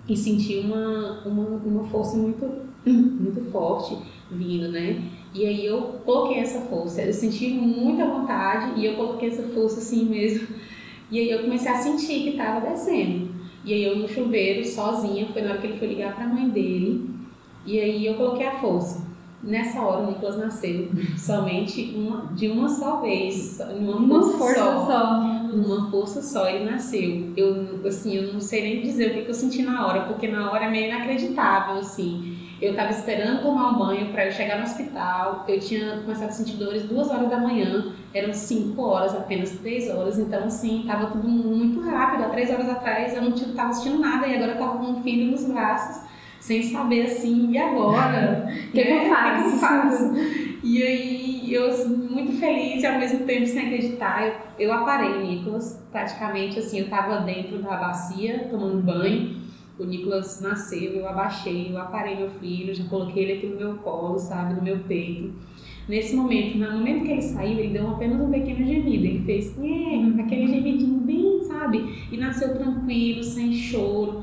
e 0.09 0.17
senti 0.17 0.61
uma, 0.61 1.23
uma, 1.27 1.45
uma 1.59 1.85
força 1.85 2.17
muito, 2.17 2.49
muito 2.87 3.51
forte 3.51 3.99
vindo, 4.31 4.69
né? 4.69 5.03
E 5.39 5.47
aí 5.47 5.67
eu 5.67 6.01
coloquei 6.05 6.41
essa 6.41 6.63
força. 6.63 7.01
Eu 7.01 7.13
senti 7.13 7.49
muita 7.51 8.05
vontade 8.05 8.73
e 8.81 8.85
eu 8.85 8.97
coloquei 8.97 9.29
essa 9.29 9.45
força 9.45 9.79
assim 9.79 10.05
mesmo. 10.05 10.49
E 11.13 11.21
aí 11.21 11.31
eu 11.31 11.43
comecei 11.43 11.71
a 11.71 11.77
sentir 11.77 12.25
que 12.25 12.37
tava 12.37 12.69
descendo. 12.69 13.29
E 13.65 13.73
aí 13.73 13.85
eu 13.85 13.97
no 13.97 14.09
chuveiro, 14.09 14.67
sozinha, 14.67 15.29
foi 15.33 15.43
na 15.43 15.51
hora 15.51 15.61
que 15.61 15.69
ele 15.69 15.79
foi 15.79 15.87
ligar 15.87 16.17
pra 16.17 16.27
mãe 16.27 16.49
dele. 16.49 17.09
E 17.65 17.79
aí 17.79 18.05
eu 18.05 18.15
coloquei 18.15 18.49
a 18.49 18.59
força. 18.59 19.07
Nessa 19.41 19.81
hora, 19.81 20.03
o 20.03 20.07
Nicolas 20.09 20.37
nasceu 20.37 20.89
somente 21.17 21.95
uma, 21.95 22.33
de 22.35 22.49
uma 22.49 22.69
só 22.69 23.01
vez, 23.01 23.61
uma, 23.79 23.95
uma 23.95 24.21
força, 24.21 24.39
força 24.39 24.65
só, 24.65 24.87
só, 24.87 25.21
Uma 25.55 25.89
força 25.89 26.21
só, 26.21 26.49
ele 26.49 26.65
nasceu. 26.65 27.33
Eu, 27.37 27.87
assim, 27.87 28.17
eu 28.17 28.33
não 28.33 28.41
sei 28.41 28.63
nem 28.63 28.83
dizer 28.83 29.13
o 29.13 29.15
que, 29.15 29.23
que 29.23 29.31
eu 29.31 29.35
senti 29.35 29.63
na 29.63 29.87
hora, 29.87 30.01
porque 30.07 30.27
na 30.27 30.51
hora 30.51 30.65
é 30.65 30.69
meio 30.71 30.89
inacreditável, 30.89 31.77
assim. 31.77 32.48
Eu 32.61 32.73
estava 32.73 32.91
esperando 32.91 33.43
tomar 33.43 33.71
um 33.71 33.79
banho 33.79 34.13
para 34.13 34.27
eu 34.27 34.33
chegar 34.33 34.59
no 34.59 34.65
hospital. 34.65 35.45
Eu 35.47 35.61
tinha 35.61 35.99
começado 35.99 36.31
a 36.31 36.33
sentir 36.33 36.57
dores 36.57 36.83
duas 36.85 37.09
horas 37.09 37.31
da 37.31 37.39
manhã, 37.39 37.93
eram 38.13 38.33
cinco 38.33 38.83
horas, 38.83 39.15
apenas 39.15 39.53
três 39.59 39.89
horas. 39.89 40.19
Então, 40.19 40.45
assim, 40.45 40.81
estava 40.81 41.07
tudo 41.07 41.29
muito 41.29 41.81
rápido. 41.89 42.25
Há 42.25 42.29
três 42.31 42.51
horas 42.51 42.69
atrás 42.69 43.15
eu 43.15 43.23
não 43.23 43.35
estava 43.35 43.73
sentindo 43.73 44.01
nada 44.01 44.27
e 44.27 44.35
agora 44.35 44.53
eu 44.53 44.55
estava 44.55 44.79
com 44.79 44.85
um 44.93 45.03
filho 45.03 45.31
nos 45.31 45.45
braços 45.45 46.09
sem 46.41 46.63
saber 46.63 47.03
assim, 47.03 47.51
e 47.51 47.59
agora? 47.59 48.47
O 48.69 48.73
que, 48.73 48.81
é, 48.81 48.85
que, 48.85 48.93
eu 48.93 49.15
faço? 49.15 49.45
Que 49.45 49.55
eu 49.55 49.59
faço? 49.59 50.15
E 50.63 50.83
aí 50.83 51.55
eu 51.55 51.69
assim, 51.69 51.89
muito 51.89 52.33
feliz 52.39 52.83
e 52.83 52.87
ao 52.87 52.99
mesmo 52.99 53.27
tempo 53.27 53.47
sem 53.47 53.67
acreditar, 53.67 54.27
eu, 54.27 54.35
eu 54.59 54.73
aparei 54.73 55.19
Nicolas, 55.19 55.85
praticamente 55.91 56.59
assim, 56.59 56.79
eu 56.79 56.85
estava 56.85 57.21
dentro 57.21 57.59
da 57.63 57.77
bacia 57.77 58.49
tomando 58.51 58.83
banho. 58.83 59.48
O 59.79 59.85
Nicolas 59.85 60.41
nasceu, 60.41 60.93
eu 60.93 61.09
abaixei, 61.09 61.71
eu 61.71 61.79
aparei 61.79 62.17
meu 62.17 62.31
filho, 62.31 62.75
já 62.75 62.85
coloquei 62.85 63.25
ele 63.25 63.33
aqui 63.35 63.47
no 63.47 63.57
meu 63.57 63.75
colo, 63.77 64.19
sabe, 64.19 64.55
no 64.55 64.63
meu 64.63 64.79
peito. 64.81 65.33
Nesse 65.89 66.17
momento, 66.17 66.59
no 66.59 66.73
momento 66.73 67.05
que 67.05 67.13
ele 67.13 67.23
saiu, 67.23 67.59
ele 67.59 67.73
deu 67.73 67.89
apenas 67.89 68.21
um 68.21 68.31
pequeno 68.31 68.67
gemido. 68.67 69.05
Ele 69.07 69.23
fez 69.25 69.57
aquele 70.19 70.47
gemidinho 70.49 71.01
bem, 71.01 71.41
sabe? 71.45 72.07
E 72.11 72.17
nasceu 72.17 72.59
tranquilo, 72.59 73.23
sem 73.23 73.53
choro 73.53 74.23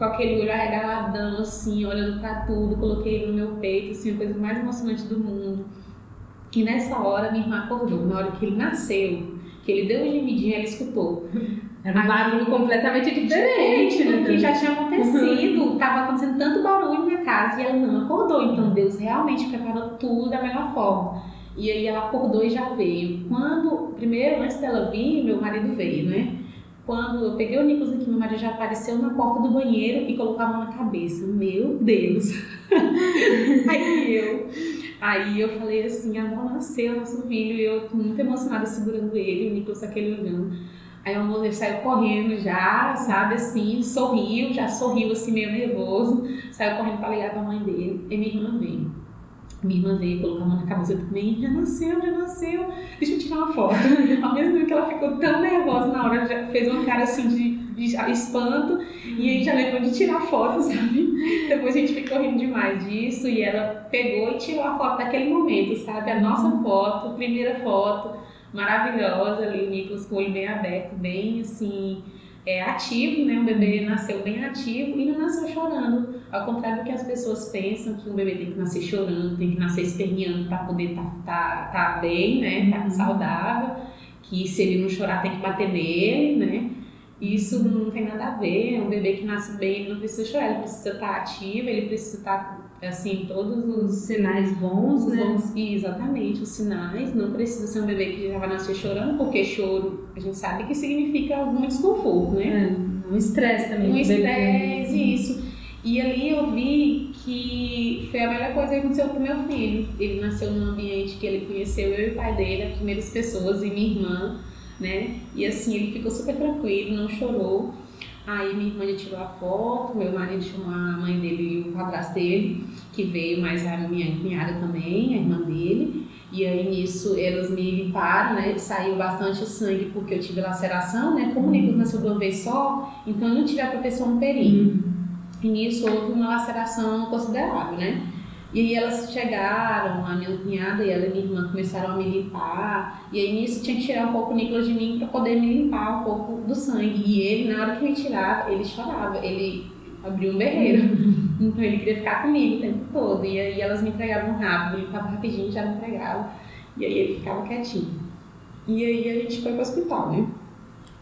com 0.00 0.04
aquele 0.04 0.40
olho 0.40 0.50
arregaladão, 0.50 1.42
assim, 1.42 1.84
olhando 1.84 2.20
para 2.20 2.46
tudo, 2.46 2.76
coloquei 2.76 3.16
ele 3.16 3.26
no 3.26 3.32
meu 3.34 3.56
peito, 3.56 3.90
assim, 3.90 4.14
a 4.14 4.16
coisa 4.16 4.38
mais 4.38 4.58
emocionante 4.58 5.02
do 5.02 5.18
mundo. 5.18 5.66
E 6.56 6.62
nessa 6.62 6.98
hora 6.98 7.30
minha 7.30 7.44
irmã 7.44 7.58
acordou, 7.58 8.06
na 8.06 8.16
hora 8.16 8.32
que 8.32 8.46
ele 8.46 8.56
nasceu, 8.56 9.34
que 9.62 9.70
ele 9.70 9.88
deu 9.88 10.06
um 10.06 10.10
gemidinho, 10.10 10.54
ela 10.54 10.64
escutou. 10.64 11.28
Era 11.82 11.98
um 11.98 12.06
barulho 12.06 12.46
completamente 12.46 13.14
diferente, 13.14 14.04
né? 14.04 14.24
que 14.24 14.38
já 14.38 14.52
tinha 14.52 14.72
acontecido, 14.72 15.72
estava 15.72 16.04
acontecendo 16.04 16.38
tanto 16.38 16.62
barulho 16.62 17.10
na 17.10 17.18
casa 17.18 17.60
e 17.60 17.64
ela 17.64 17.74
não 17.74 18.04
acordou. 18.04 18.42
Então 18.42 18.70
Deus 18.70 18.98
realmente 18.98 19.46
preparou 19.46 19.90
tudo 19.90 20.28
da 20.28 20.42
melhor 20.42 20.74
forma. 20.74 21.22
E 21.56 21.70
aí 21.70 21.86
ela 21.86 22.06
acordou 22.06 22.44
e 22.44 22.50
já 22.50 22.70
veio. 22.70 23.24
Quando, 23.28 23.94
primeiro, 23.96 24.42
antes 24.42 24.58
dela 24.58 24.90
vir, 24.90 25.24
meu 25.24 25.40
marido 25.40 25.74
veio, 25.74 26.08
né? 26.08 26.36
Quando 26.86 27.24
eu 27.24 27.36
peguei 27.36 27.58
o 27.58 27.64
Nicolas 27.64 27.94
aqui, 27.94 28.08
meu 28.08 28.18
marido 28.18 28.40
já 28.40 28.50
apareceu 28.50 28.98
na 28.98 29.10
porta 29.10 29.40
do 29.42 29.50
banheiro 29.50 30.08
e 30.10 30.16
colocou 30.16 30.40
a 30.40 30.48
mão 30.48 30.64
na 30.64 30.72
cabeça. 30.72 31.26
Meu 31.26 31.78
Deus! 31.80 32.32
aí 33.68 34.16
eu, 34.16 34.48
aí 35.00 35.40
eu 35.40 35.48
falei 35.50 35.84
assim, 35.84 36.18
a 36.18 36.24
mão 36.24 36.52
nasceu, 36.52 36.96
nosso 36.96 37.22
filho, 37.26 37.56
e 37.56 37.64
eu 37.64 37.88
muito 37.92 38.18
emocionada 38.18 38.66
segurando 38.66 39.16
ele, 39.16 39.50
o 39.50 39.54
Nicolas 39.54 39.82
aquele 39.82 40.20
olhando. 40.20 40.52
Aí 41.04 41.16
o 41.16 41.20
amor 41.20 41.50
saiu 41.52 41.78
correndo 41.78 42.38
já, 42.38 42.94
sabe, 42.94 43.34
assim, 43.34 43.82
sorriu, 43.82 44.52
já 44.52 44.68
sorriu 44.68 45.12
assim, 45.12 45.32
meio 45.32 45.50
nervoso, 45.50 46.28
saiu 46.52 46.76
correndo 46.76 46.98
para 46.98 47.08
ligar 47.08 47.30
para 47.30 47.40
a 47.40 47.44
mãe 47.44 47.58
dele, 47.60 48.06
e 48.10 48.16
minha 48.18 48.34
irmã 48.34 48.58
veio. 48.58 49.00
Minha 49.62 49.80
irmã 49.80 49.98
veio 49.98 50.20
colocar 50.20 50.44
a 50.44 50.46
mão 50.46 50.60
na 50.60 50.66
cabeça 50.66 50.96
também, 50.96 51.38
já 51.40 51.50
nasceu, 51.50 52.00
já 52.00 52.12
nasceu, 52.12 52.66
deixa 52.98 53.14
eu 53.14 53.18
tirar 53.18 53.36
uma 53.36 53.52
foto. 53.52 53.74
Ao 54.22 54.34
mesmo 54.34 54.54
tempo 54.54 54.66
que 54.66 54.72
ela 54.72 54.86
ficou 54.86 55.16
tão 55.16 55.40
nervosa 55.40 55.86
na 55.86 56.04
hora, 56.04 56.26
já 56.26 56.46
fez 56.48 56.70
uma 56.70 56.84
cara 56.84 57.02
assim 57.02 57.28
de, 57.28 57.56
de 57.74 57.96
espanto, 58.10 58.78
e 59.04 59.30
aí 59.30 59.44
já 59.44 59.54
lembrou 59.54 59.80
de 59.80 59.92
tirar 59.92 60.20
foto, 60.20 60.60
sabe? 60.64 61.46
Depois 61.48 61.74
a 61.74 61.78
gente 61.78 61.94
ficou 61.94 62.20
rindo 62.20 62.38
demais 62.38 62.84
disso, 62.86 63.26
e 63.26 63.42
ela 63.42 63.86
pegou 63.90 64.32
e 64.32 64.38
tirou 64.38 64.64
a 64.64 64.76
foto 64.76 64.98
daquele 64.98 65.30
momento, 65.30 65.76
sabe? 65.76 66.10
A 66.10 66.20
nossa 66.20 66.50
foto, 66.62 67.14
primeira 67.14 67.60
foto, 67.60 68.19
maravilhosa 68.52 69.42
ali, 69.42 69.66
o 69.66 69.70
Nicolas 69.70 70.06
com 70.06 70.16
o 70.16 70.18
olho 70.18 70.32
bem 70.32 70.48
aberto, 70.48 70.94
bem 70.96 71.40
assim 71.40 72.02
é, 72.46 72.62
ativo, 72.62 73.26
né? 73.26 73.38
O 73.38 73.44
bebê 73.44 73.82
nasceu 73.82 74.22
bem 74.22 74.44
ativo 74.44 74.98
e 74.98 75.06
não 75.06 75.18
nasceu 75.18 75.48
chorando. 75.48 76.20
Ao 76.32 76.44
contrário 76.46 76.78
do 76.78 76.84
que 76.84 76.92
as 76.92 77.02
pessoas 77.02 77.48
pensam, 77.50 77.96
que 77.96 78.08
um 78.08 78.14
bebê 78.14 78.36
tem 78.36 78.52
que 78.52 78.58
nascer 78.58 78.82
chorando, 78.82 79.36
tem 79.36 79.52
que 79.52 79.58
nascer 79.58 79.82
esperneando 79.82 80.48
para 80.48 80.58
poder 80.58 80.90
estar 80.90 81.02
tá, 81.26 81.70
tá, 81.72 81.92
tá 81.92 81.98
bem, 82.00 82.40
né? 82.40 82.70
Tá 82.70 82.84
uhum. 82.84 82.90
saudável. 82.90 83.84
Que 84.22 84.46
se 84.46 84.62
ele 84.62 84.82
não 84.82 84.88
chorar 84.88 85.22
tem 85.22 85.32
que 85.32 85.38
bater 85.38 85.68
nele, 85.68 86.36
né? 86.36 86.70
Isso 87.20 87.62
não 87.62 87.90
tem 87.90 88.06
nada 88.06 88.28
a 88.28 88.38
ver. 88.38 88.80
Um 88.80 88.88
bebê 88.88 89.14
que 89.14 89.24
nasce 89.24 89.58
bem, 89.58 89.82
ele 89.82 89.92
não 89.92 89.98
precisa 89.98 90.24
chorar, 90.24 90.50
ele 90.50 90.60
precisa 90.60 90.90
estar 90.90 91.08
tá 91.08 91.16
ativo, 91.16 91.68
ele 91.68 91.86
precisa 91.86 92.18
estar 92.18 92.59
assim, 92.86 93.26
todos 93.28 93.68
os 93.68 93.94
sinais 94.06 94.56
bons, 94.56 95.04
os 95.04 95.12
né? 95.12 95.24
Bons, 95.24 95.52
exatamente, 95.54 96.42
os 96.42 96.48
sinais. 96.48 97.14
Não 97.14 97.30
precisa 97.32 97.66
ser 97.66 97.80
um 97.80 97.86
bebê 97.86 98.06
que 98.12 98.28
já 98.28 98.38
vai 98.38 98.48
nascer 98.48 98.74
chorando, 98.74 99.18
porque 99.18 99.44
choro, 99.44 100.08
a 100.16 100.20
gente 100.20 100.36
sabe 100.36 100.64
que 100.64 100.74
significa 100.74 101.44
muito 101.44 101.68
desconforto, 101.68 102.32
né? 102.34 102.76
É, 102.76 103.12
um 103.12 103.16
estresse 103.16 103.68
também. 103.68 103.92
Um 103.92 103.96
estresse, 103.96 105.14
isso. 105.14 105.50
E 105.82 106.00
ali 106.00 106.30
eu 106.30 106.50
vi 106.50 107.10
que 107.24 108.08
foi 108.10 108.20
a 108.20 108.30
melhor 108.30 108.54
coisa 108.54 108.70
que 108.70 108.76
aconteceu 108.76 109.08
pro 109.08 109.20
meu 109.20 109.36
filho. 109.44 109.88
Ele 109.98 110.20
nasceu 110.20 110.50
num 110.50 110.72
ambiente 110.72 111.16
que 111.16 111.26
ele 111.26 111.46
conheceu 111.46 111.88
eu 111.88 112.08
e 112.08 112.10
o 112.12 112.14
pai 112.14 112.36
dele, 112.36 112.64
as 112.64 112.74
primeiras 112.74 113.10
pessoas, 113.10 113.62
e 113.62 113.70
minha 113.70 113.90
irmã, 113.90 114.40
né? 114.78 115.20
E 115.34 115.46
assim, 115.46 115.74
ele 115.74 115.92
ficou 115.92 116.10
super 116.10 116.36
tranquilo, 116.36 116.96
não 116.96 117.08
chorou. 117.08 117.74
Aí 118.30 118.54
minha 118.54 118.68
irmã 118.68 118.96
tirou 118.96 119.18
a 119.18 119.26
foto, 119.26 119.98
meu 119.98 120.12
marido 120.12 120.40
chamou 120.40 120.70
a 120.70 120.98
mãe 120.98 121.18
dele 121.18 121.64
e 121.66 121.68
o 121.68 121.72
padrasto 121.72 122.14
dele, 122.14 122.64
que 122.92 123.02
veio, 123.02 123.42
mas 123.42 123.66
a 123.66 123.76
minha 123.76 124.16
cunhada 124.20 124.52
também, 124.60 125.14
a 125.14 125.16
irmã 125.18 125.40
dele. 125.40 126.06
E 126.32 126.46
aí 126.46 126.70
nisso 126.70 127.18
elas 127.18 127.50
me 127.50 127.82
limparam, 127.82 128.36
né? 128.36 128.56
Saiu 128.56 128.94
bastante 128.94 129.44
sangue 129.44 129.90
porque 129.92 130.14
eu 130.14 130.20
tive 130.20 130.40
laceração, 130.40 131.16
né? 131.16 131.32
Como 131.34 131.48
o 131.48 131.50
Nicolas 131.50 131.76
nasceu 131.76 132.00
de 132.02 132.06
uma 132.06 132.18
vez 132.20 132.36
só, 132.36 133.02
então 133.04 133.26
eu 133.26 133.34
não 133.34 133.44
tive 133.44 133.62
a 133.62 133.66
proteção 133.66 134.14
no 134.14 134.20
perinho. 134.20 134.74
Uhum. 134.74 134.82
E 135.42 135.48
nisso 135.48 135.90
houve 135.90 136.12
uma 136.12 136.28
laceração 136.28 137.06
considerável, 137.06 137.78
né? 137.78 138.00
E 138.52 138.60
aí 138.60 138.74
elas 138.74 139.12
chegaram, 139.12 140.04
a 140.04 140.14
minha 140.16 140.36
cunhada 140.38 140.82
e 140.82 140.90
ela 140.90 141.06
e 141.06 141.10
minha 141.10 141.24
irmã 141.24 141.48
começaram 141.48 141.94
a 141.94 141.96
me 141.96 142.04
limpar. 142.04 143.08
E 143.12 143.20
aí 143.20 143.32
nisso 143.32 143.62
tinha 143.62 143.76
que 143.76 143.86
tirar 143.86 144.08
um 144.08 144.12
pouco 144.12 144.32
o 144.32 144.36
Nicolas 144.36 144.66
de 144.66 144.74
mim 144.74 144.98
para 144.98 145.08
poder 145.08 145.40
me 145.40 145.54
limpar 145.54 146.00
um 146.00 146.04
pouco 146.04 146.42
do 146.42 146.54
sangue. 146.54 147.02
E 147.06 147.20
ele, 147.20 147.52
na 147.52 147.62
hora 147.62 147.76
que 147.76 147.84
me 147.84 147.92
tirava, 147.92 148.50
ele 148.50 148.64
chorava. 148.64 149.24
Ele 149.24 149.70
abriu 150.04 150.32
um 150.32 150.38
berreiro. 150.38 151.20
Então 151.40 151.64
ele 151.64 151.78
queria 151.78 151.96
ficar 151.96 152.20
comigo 152.20 152.56
o 152.56 152.60
tempo 152.60 152.84
todo. 152.92 153.24
E 153.24 153.40
aí 153.40 153.62
elas 153.62 153.82
me 153.82 153.88
entregavam 153.88 154.36
rápido, 154.36 154.80
limpava 154.80 155.08
rapidinho, 155.08 155.50
já 155.50 155.64
me 155.64 155.76
entregavam. 155.76 156.26
E 156.76 156.84
aí 156.84 156.98
ele 156.98 157.14
ficava 157.14 157.46
quietinho. 157.46 157.98
E 158.68 158.84
aí 158.84 159.08
a 159.10 159.22
gente 159.22 159.40
foi 159.40 159.52
para 159.52 159.60
o 159.60 159.62
hospital, 159.62 160.12
né? 160.12 160.26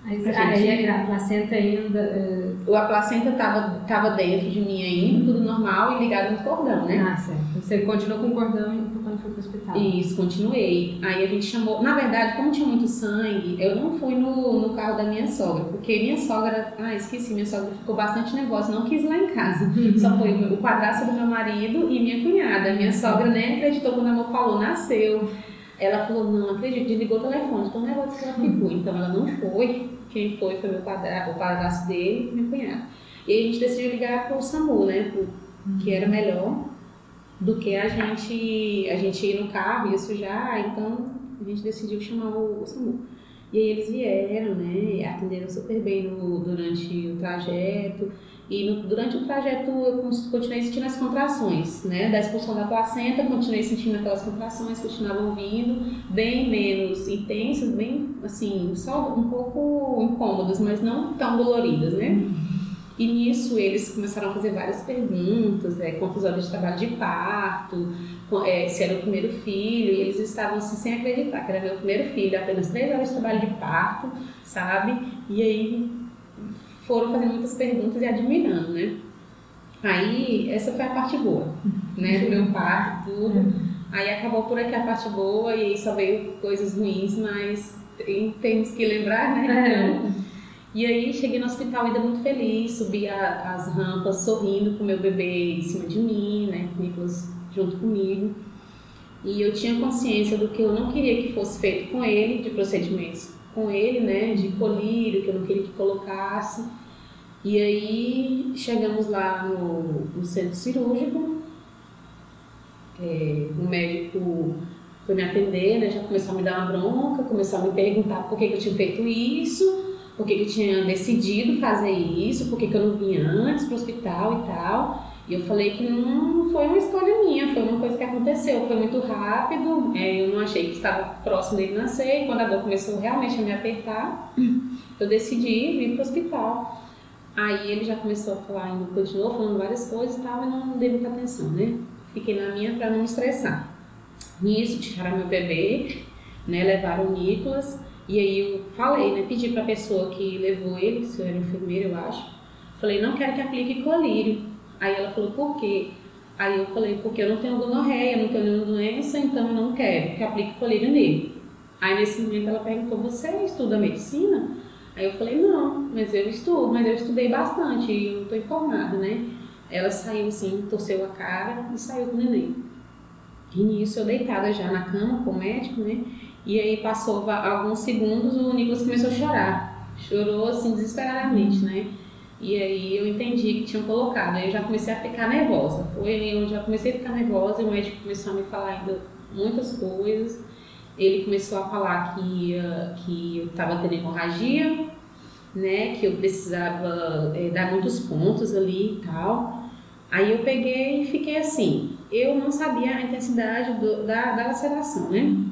Aí, 0.05 0.25
aí 0.29 0.89
a 0.89 1.05
placenta 1.07 1.57
ainda. 1.57 2.57
A 2.75 2.83
placenta 2.83 3.31
estava 3.31 3.81
tava 3.87 4.11
dentro 4.11 4.51
de 4.51 4.61
mim 4.61 4.83
ainda, 4.83 5.33
tudo 5.33 5.41
normal 5.45 5.97
e 5.97 6.05
ligado 6.05 6.33
no 6.33 6.39
cordão, 6.39 6.85
né? 6.87 7.07
Ah, 7.09 7.17
certo. 7.17 7.41
Você 7.61 7.79
continuou 7.79 8.21
com 8.21 8.29
o 8.29 8.35
cordão 8.35 8.89
quando 9.03 9.19
foi 9.19 9.31
pro 9.31 9.41
hospital? 9.41 9.77
Isso, 9.77 10.17
continuei. 10.17 10.99
Aí 11.03 11.25
a 11.25 11.27
gente 11.27 11.45
chamou. 11.45 11.83
Na 11.83 11.95
verdade, 11.95 12.37
como 12.37 12.51
tinha 12.51 12.67
muito 12.67 12.87
sangue, 12.87 13.57
eu 13.59 13.77
não 13.77 13.99
fui 13.99 14.15
no, 14.15 14.61
no 14.61 14.75
carro 14.75 14.97
da 14.97 15.05
minha 15.05 15.27
sogra, 15.27 15.65
porque 15.65 15.99
minha 15.99 16.17
sogra. 16.17 16.75
Ah, 16.79 16.95
esqueci, 16.95 17.35
minha 17.35 17.47
sogra 17.47 17.71
ficou 17.71 17.95
bastante 17.95 18.35
negócio, 18.35 18.75
não 18.75 18.85
quis 18.85 19.03
ir 19.03 19.09
lá 19.09 19.17
em 19.17 19.29
casa. 19.29 19.73
Só 19.99 20.17
foi 20.17 20.33
o, 20.33 20.57
padrasto 20.59 21.07
do 21.07 21.13
meu 21.13 21.27
marido 21.27 21.91
e 21.91 22.01
minha 22.01 22.23
cunhada. 22.23 22.75
Minha 22.75 22.93
sogra 22.93 23.27
nem 23.27 23.57
acreditou 23.57 23.93
quando 23.93 24.07
a 24.07 24.11
amor 24.11 24.31
falou, 24.31 24.59
nasceu. 24.59 25.29
Ela 25.79 26.07
falou, 26.07 26.25
não 26.25 26.57
acredito, 26.57 26.89
desligou 26.89 27.19
o 27.19 27.23
telefone, 27.23 27.71
tão 27.71 27.83
nervosa 27.83 28.19
que 28.19 28.25
ela 28.25 28.35
ficou. 28.35 28.71
Então 28.71 28.97
ela 28.97 29.09
não 29.09 29.27
foi, 29.27 29.91
quem 30.11 30.37
foi 30.37 30.57
foi 30.57 30.71
meu 30.71 30.83
padrasto, 30.83 31.33
o 31.33 31.39
padrasto 31.39 31.89
dele 31.89 32.31
e 32.33 32.35
meu 32.35 32.51
cunhado. 32.51 32.83
E 33.27 33.33
a 33.33 33.43
gente 33.43 33.61
decidiu 33.61 33.93
ligar 33.93 34.27
para 34.27 34.37
o 34.37 34.43
SAMU, 34.43 34.87
né, 34.87 35.11
pro, 35.11 35.29
que 35.79 35.93
era 35.93 36.09
melhor 36.09 36.65
do 37.41 37.57
que 37.57 37.77
a 37.77 37.89
gente, 37.89 38.89
a 38.91 38.97
gente 38.97 39.27
ir 39.27 39.41
no 39.41 39.49
carro, 39.49 39.95
isso 39.95 40.15
já, 40.17 40.59
então 40.59 41.07
a 41.41 41.45
gente 41.45 41.63
decidiu 41.63 42.01
chamar 42.01 42.31
o, 42.31 42.63
o 42.63 42.67
SAMU. 42.67 43.01
E 43.53 43.59
aí 43.59 43.71
eles 43.71 43.91
vieram, 43.91 44.55
né, 44.55 45.05
atenderam 45.07 45.49
super 45.49 45.81
bem 45.81 46.03
no, 46.03 46.41
durante 46.41 47.09
o 47.09 47.17
trajeto, 47.17 48.13
e 48.51 48.71
no, 48.71 48.83
durante 48.83 49.17
o 49.17 49.25
trajeto 49.25 49.71
eu 49.71 49.99
continuei 50.31 50.63
sentindo 50.63 50.87
as 50.87 50.97
contrações, 50.97 51.85
né? 51.85 52.11
Da 52.11 52.21
expulsão 52.21 52.55
da 52.55 52.67
placenta, 52.67 53.23
continuei 53.25 53.63
sentindo 53.63 53.97
aquelas 53.97 54.23
contrações, 54.23 54.81
continuavam 54.81 55.35
vindo, 55.35 56.03
bem 56.11 56.49
menos 56.49 57.07
intensas, 57.09 57.75
bem, 57.75 58.15
assim, 58.25 58.73
só 58.75 59.15
um 59.15 59.29
pouco 59.29 60.03
incômodas, 60.03 60.61
mas 60.61 60.83
não 60.83 61.13
tão 61.15 61.37
doloridas, 61.37 61.93
né? 61.95 62.31
E 62.99 63.07
nisso 63.07 63.57
eles 63.59 63.95
começaram 63.95 64.31
a 64.31 64.35
fazer 64.35 64.51
várias 64.51 64.83
perguntas, 64.83 65.81
é, 65.81 65.93
quantas 65.93 66.25
horas 66.25 66.45
de 66.45 66.51
trabalho 66.51 66.77
de 66.77 66.87
parto, 66.97 67.95
é, 68.45 68.69
se 68.69 68.83
era 68.83 68.95
o 68.95 69.03
primeiro 69.03 69.33
filho, 69.33 69.93
e 69.93 70.01
eles 70.01 70.19
estavam 70.19 70.59
assim, 70.59 70.77
sem 70.77 70.95
acreditar 70.95 71.47
que 71.47 71.53
era 71.53 71.65
meu 71.65 71.77
primeiro 71.77 72.13
filho, 72.13 72.37
apenas 72.37 72.71
três 72.71 72.93
horas 72.93 73.09
de 73.09 73.15
trabalho 73.15 73.41
de 73.41 73.55
parto, 73.55 74.11
sabe? 74.43 75.01
E 75.31 75.43
aí 75.43 75.91
foram 76.87 77.13
fazendo 77.13 77.35
muitas 77.35 77.55
perguntas 77.55 78.03
e 78.03 78.07
admirando, 78.07 78.73
né? 78.73 78.97
Aí, 79.83 80.51
essa 80.51 80.73
foi 80.73 80.85
a 80.85 80.91
parte 80.91 81.17
boa, 81.19 81.55
né? 81.97 82.19
Do 82.19 82.31
meu 82.31 82.47
parto, 82.47 83.11
tudo. 83.11 83.69
Aí 83.93 84.11
acabou 84.11 84.43
por 84.43 84.59
aqui 84.59 84.75
a 84.75 84.83
parte 84.83 85.09
boa 85.11 85.55
e 85.55 85.79
só 85.79 85.95
veio 85.95 86.33
coisas 86.41 86.77
ruins, 86.77 87.17
mas 87.17 87.79
tem, 87.97 88.33
temos 88.41 88.73
que 88.73 88.85
lembrar, 88.85 89.37
né? 89.37 90.01
Então, 90.05 90.18
e 90.75 90.85
aí 90.85 91.13
cheguei 91.13 91.39
no 91.39 91.47
hospital 91.47 91.87
ainda 91.87 91.99
muito 91.99 92.23
feliz, 92.23 92.73
subi 92.73 93.09
a, 93.09 93.55
as 93.55 93.75
rampas 93.75 94.25
sorrindo 94.25 94.77
com 94.77 94.85
meu 94.85 94.99
bebê 94.99 95.55
em 95.55 95.63
cima 95.63 95.87
de 95.87 95.99
mim, 95.99 96.49
né? 96.51 96.69
Nicolas 96.79 97.33
junto 97.55 97.77
comigo. 97.79 98.35
E 99.25 99.43
eu 99.43 99.53
tinha 99.53 99.81
consciência 99.81 100.39
do 100.39 100.49
que 100.49 100.63
eu 100.63 100.73
não 100.73 100.93
queria 100.93 101.23
que 101.23 101.33
fosse 101.33 101.59
feito 101.61 101.91
com 101.91 102.05
ele, 102.05 102.43
de 102.43 102.51
procedimentos 102.51 103.33
com 103.55 103.71
ele, 103.71 104.01
né, 104.01 104.35
de 104.35 104.49
colírio, 104.53 105.23
que 105.23 105.29
eu 105.29 105.35
não 105.35 105.47
queria 105.47 105.65
que 105.65 105.73
colocasse. 105.73 106.65
E 107.45 107.61
aí 107.61 108.53
chegamos 108.55 109.09
lá 109.09 109.45
no, 109.45 110.07
no 110.17 110.25
centro 110.25 110.55
cirúrgico, 110.55 111.43
é, 113.01 113.49
o 113.59 113.69
médico 113.69 114.55
foi 115.07 115.15
me 115.15 115.23
atender, 115.23 115.81
né, 115.81 115.91
já 115.91 116.01
começou 116.01 116.35
a 116.35 116.37
me 116.37 116.43
dar 116.43 116.59
uma 116.59 116.73
bronca, 116.73 117.23
começou 117.25 117.61
a 117.61 117.63
me 117.63 117.73
perguntar 117.73 118.29
por 118.29 118.39
que, 118.39 118.49
que 118.49 118.55
eu 118.55 118.59
tinha 118.59 118.75
feito 118.75 119.03
isso, 119.07 119.88
por 120.19 120.27
que, 120.27 120.43
eu 120.43 120.47
tinha 120.47 120.85
decidido 120.85 121.61
fazer 121.61 121.93
isso, 121.93 122.51
por 122.51 122.59
que, 122.59 122.75
eu 122.75 122.89
não 122.89 122.97
vinha 122.99 123.25
antes 123.25 123.67
para 123.67 123.75
o 123.75 123.77
hospital 123.77 124.41
e 124.43 124.47
tal. 124.49 125.13
E 125.29 125.35
eu 125.35 125.45
falei 125.45 125.77
que 125.77 125.85
não 125.85 126.51
foi 126.51 126.67
uma 126.67 126.77
escolha 126.77 127.23
minha, 127.23 127.55
foi 127.55 127.63
uma 127.63 127.79
coisa 127.79 127.97
que 127.97 128.03
aconteceu, 128.03 128.67
foi 128.67 128.77
muito 128.77 128.99
rápido, 128.99 129.93
é, 129.95 130.23
eu 130.23 130.35
não 130.35 130.41
achei 130.41 130.65
que 130.65 130.77
estava 130.77 131.05
próximo 131.23 131.59
dele 131.59 131.75
nascer, 131.75 132.25
e 132.25 132.27
quando 132.27 132.41
a 132.41 132.49
dor 132.49 132.63
começou 132.63 132.99
realmente 132.99 133.39
a 133.39 133.43
me 133.43 133.53
apertar, 133.53 134.35
eu 134.99 135.09
decidi 135.09 135.79
vir 135.79 135.93
para 135.93 135.99
o 135.99 136.09
hospital. 136.09 136.83
Aí 137.37 137.71
ele 137.71 137.85
já 137.85 137.95
começou 137.95 138.33
a 138.33 138.37
falar, 138.39 138.65
ainda 138.65 138.87
continuou 138.87 139.35
falando 139.35 139.59
várias 139.59 139.89
coisas 139.89 140.17
e 140.17 140.21
tal, 140.23 140.43
e 140.43 140.47
não 140.47 140.79
dei 140.79 140.91
muita 140.91 141.09
atenção, 141.09 141.51
né? 141.51 141.79
Fiquei 142.13 142.41
na 142.41 142.53
minha 142.55 142.75
para 142.75 142.91
não 142.91 142.99
me 142.99 143.05
estressar. 143.05 143.69
Nisso, 144.43 144.81
tiraram 144.81 145.19
meu 145.19 145.27
bebê, 145.29 145.99
né, 146.49 146.65
levaram 146.65 147.05
o 147.05 147.13
Nicolas, 147.13 147.81
e 148.09 148.19
aí 148.19 148.41
eu 148.41 148.65
falei, 148.75 149.13
né, 149.15 149.27
pedi 149.29 149.51
para 149.51 149.63
a 149.63 149.67
pessoa 149.67 150.09
que 150.09 150.39
levou 150.39 150.79
ele, 150.79 151.05
se 151.05 151.21
eu 151.21 151.27
era 151.27 151.37
enfermeira, 151.37 151.91
eu 151.91 151.97
acho, 151.97 152.25
falei, 152.81 153.03
não 153.03 153.13
quero 153.13 153.35
que 153.35 153.41
aplique 153.43 153.83
colírio. 153.83 154.43
Aí 154.81 154.95
ela 154.95 155.11
falou, 155.11 155.33
por 155.33 155.61
quê? 155.61 155.91
Aí 156.39 156.59
eu 156.59 156.67
falei, 156.67 156.99
porque 157.03 157.23
eu 157.23 157.29
não 157.29 157.37
tenho 157.37 157.59
gonorreia, 157.59 158.17
não 158.17 158.29
tenho 158.29 158.45
nenhuma 158.45 158.65
doença, 158.65 159.19
então 159.19 159.49
eu 159.49 159.55
não 159.55 159.73
quero 159.73 160.17
que 160.17 160.25
aplique 160.25 160.59
colírio 160.59 160.91
nele. 160.91 161.35
Aí 161.81 161.97
nesse 161.97 162.23
momento 162.23 162.49
ela 162.49 162.61
perguntou, 162.61 162.99
você 162.99 163.45
estuda 163.45 163.77
medicina? 163.77 164.57
Aí 164.97 165.05
eu 165.05 165.13
falei, 165.13 165.41
não, 165.41 165.81
mas 165.95 166.15
eu 166.15 166.29
estudo, 166.29 166.73
mas 166.73 166.87
eu 166.87 166.95
estudei 166.95 167.29
bastante 167.29 167.93
e 167.93 168.15
eu 168.15 168.23
estou 168.23 168.39
informada, 168.39 168.97
né? 168.97 169.27
Ela 169.71 169.91
saiu 169.91 170.29
assim, 170.29 170.67
torceu 170.71 171.05
a 171.05 171.09
cara 171.09 171.71
e 171.75 171.79
saiu 171.79 172.07
com 172.07 172.17
o 172.17 172.19
neném. 172.19 172.57
E 173.55 173.63
nisso 173.63 174.01
eu 174.01 174.05
deitada 174.05 174.53
já 174.53 174.71
na 174.71 174.85
cama 174.85 175.23
com 175.25 175.31
o 175.31 175.39
médico, 175.39 175.81
né? 175.83 176.05
E 176.49 176.59
aí 176.59 176.79
passou 176.79 177.31
alguns 177.31 177.81
segundos, 177.81 178.35
o 178.35 178.55
Nicolas 178.55 178.81
começou 178.81 179.11
a 179.11 179.13
chorar. 179.13 179.93
Chorou 179.99 180.49
assim 180.49 180.75
desesperadamente, 180.75 181.59
né? 181.59 181.89
E 182.41 182.57
aí 182.57 182.97
eu 182.97 183.07
entendi 183.07 183.53
que 183.53 183.65
tinham 183.65 183.85
colocado. 183.85 184.37
Aí 184.37 184.47
eu 184.47 184.53
já 184.53 184.63
comecei 184.63 184.95
a 184.95 185.01
ficar 185.01 185.29
nervosa. 185.29 185.85
Foi 185.95 186.09
aí 186.09 186.43
onde 186.43 186.55
eu 186.55 186.63
comecei 186.63 186.93
a 186.93 186.95
ficar 186.95 187.13
nervosa 187.13 187.61
e 187.61 187.67
o 187.67 187.71
médico 187.71 188.01
começou 188.01 188.33
a 188.33 188.37
me 188.37 188.43
falar 188.45 188.79
ainda 188.81 188.99
muitas 189.31 189.77
coisas. 189.77 190.43
Ele 190.97 191.25
começou 191.25 191.59
a 191.59 191.69
falar 191.69 192.15
que, 192.15 192.55
que 193.05 193.39
eu 193.39 193.47
estava 193.49 193.83
tendo 193.83 193.93
hemorragia, 193.93 194.87
né? 195.55 195.97
Que 195.97 196.07
eu 196.07 196.17
precisava 196.17 197.31
é, 197.37 197.51
dar 197.51 197.73
muitos 197.73 198.01
pontos 198.01 198.57
ali 198.57 198.95
e 198.95 199.01
tal. 199.05 199.65
Aí 200.11 200.33
eu 200.33 200.39
peguei 200.39 201.03
e 201.03 201.07
fiquei 201.07 201.37
assim. 201.37 201.91
Eu 202.11 202.37
não 202.37 202.51
sabia 202.51 202.97
a 202.97 203.03
intensidade 203.03 203.79
do, 203.79 204.07
da, 204.07 204.33
da 204.33 204.47
laceração, 204.47 205.11
né? 205.11 205.45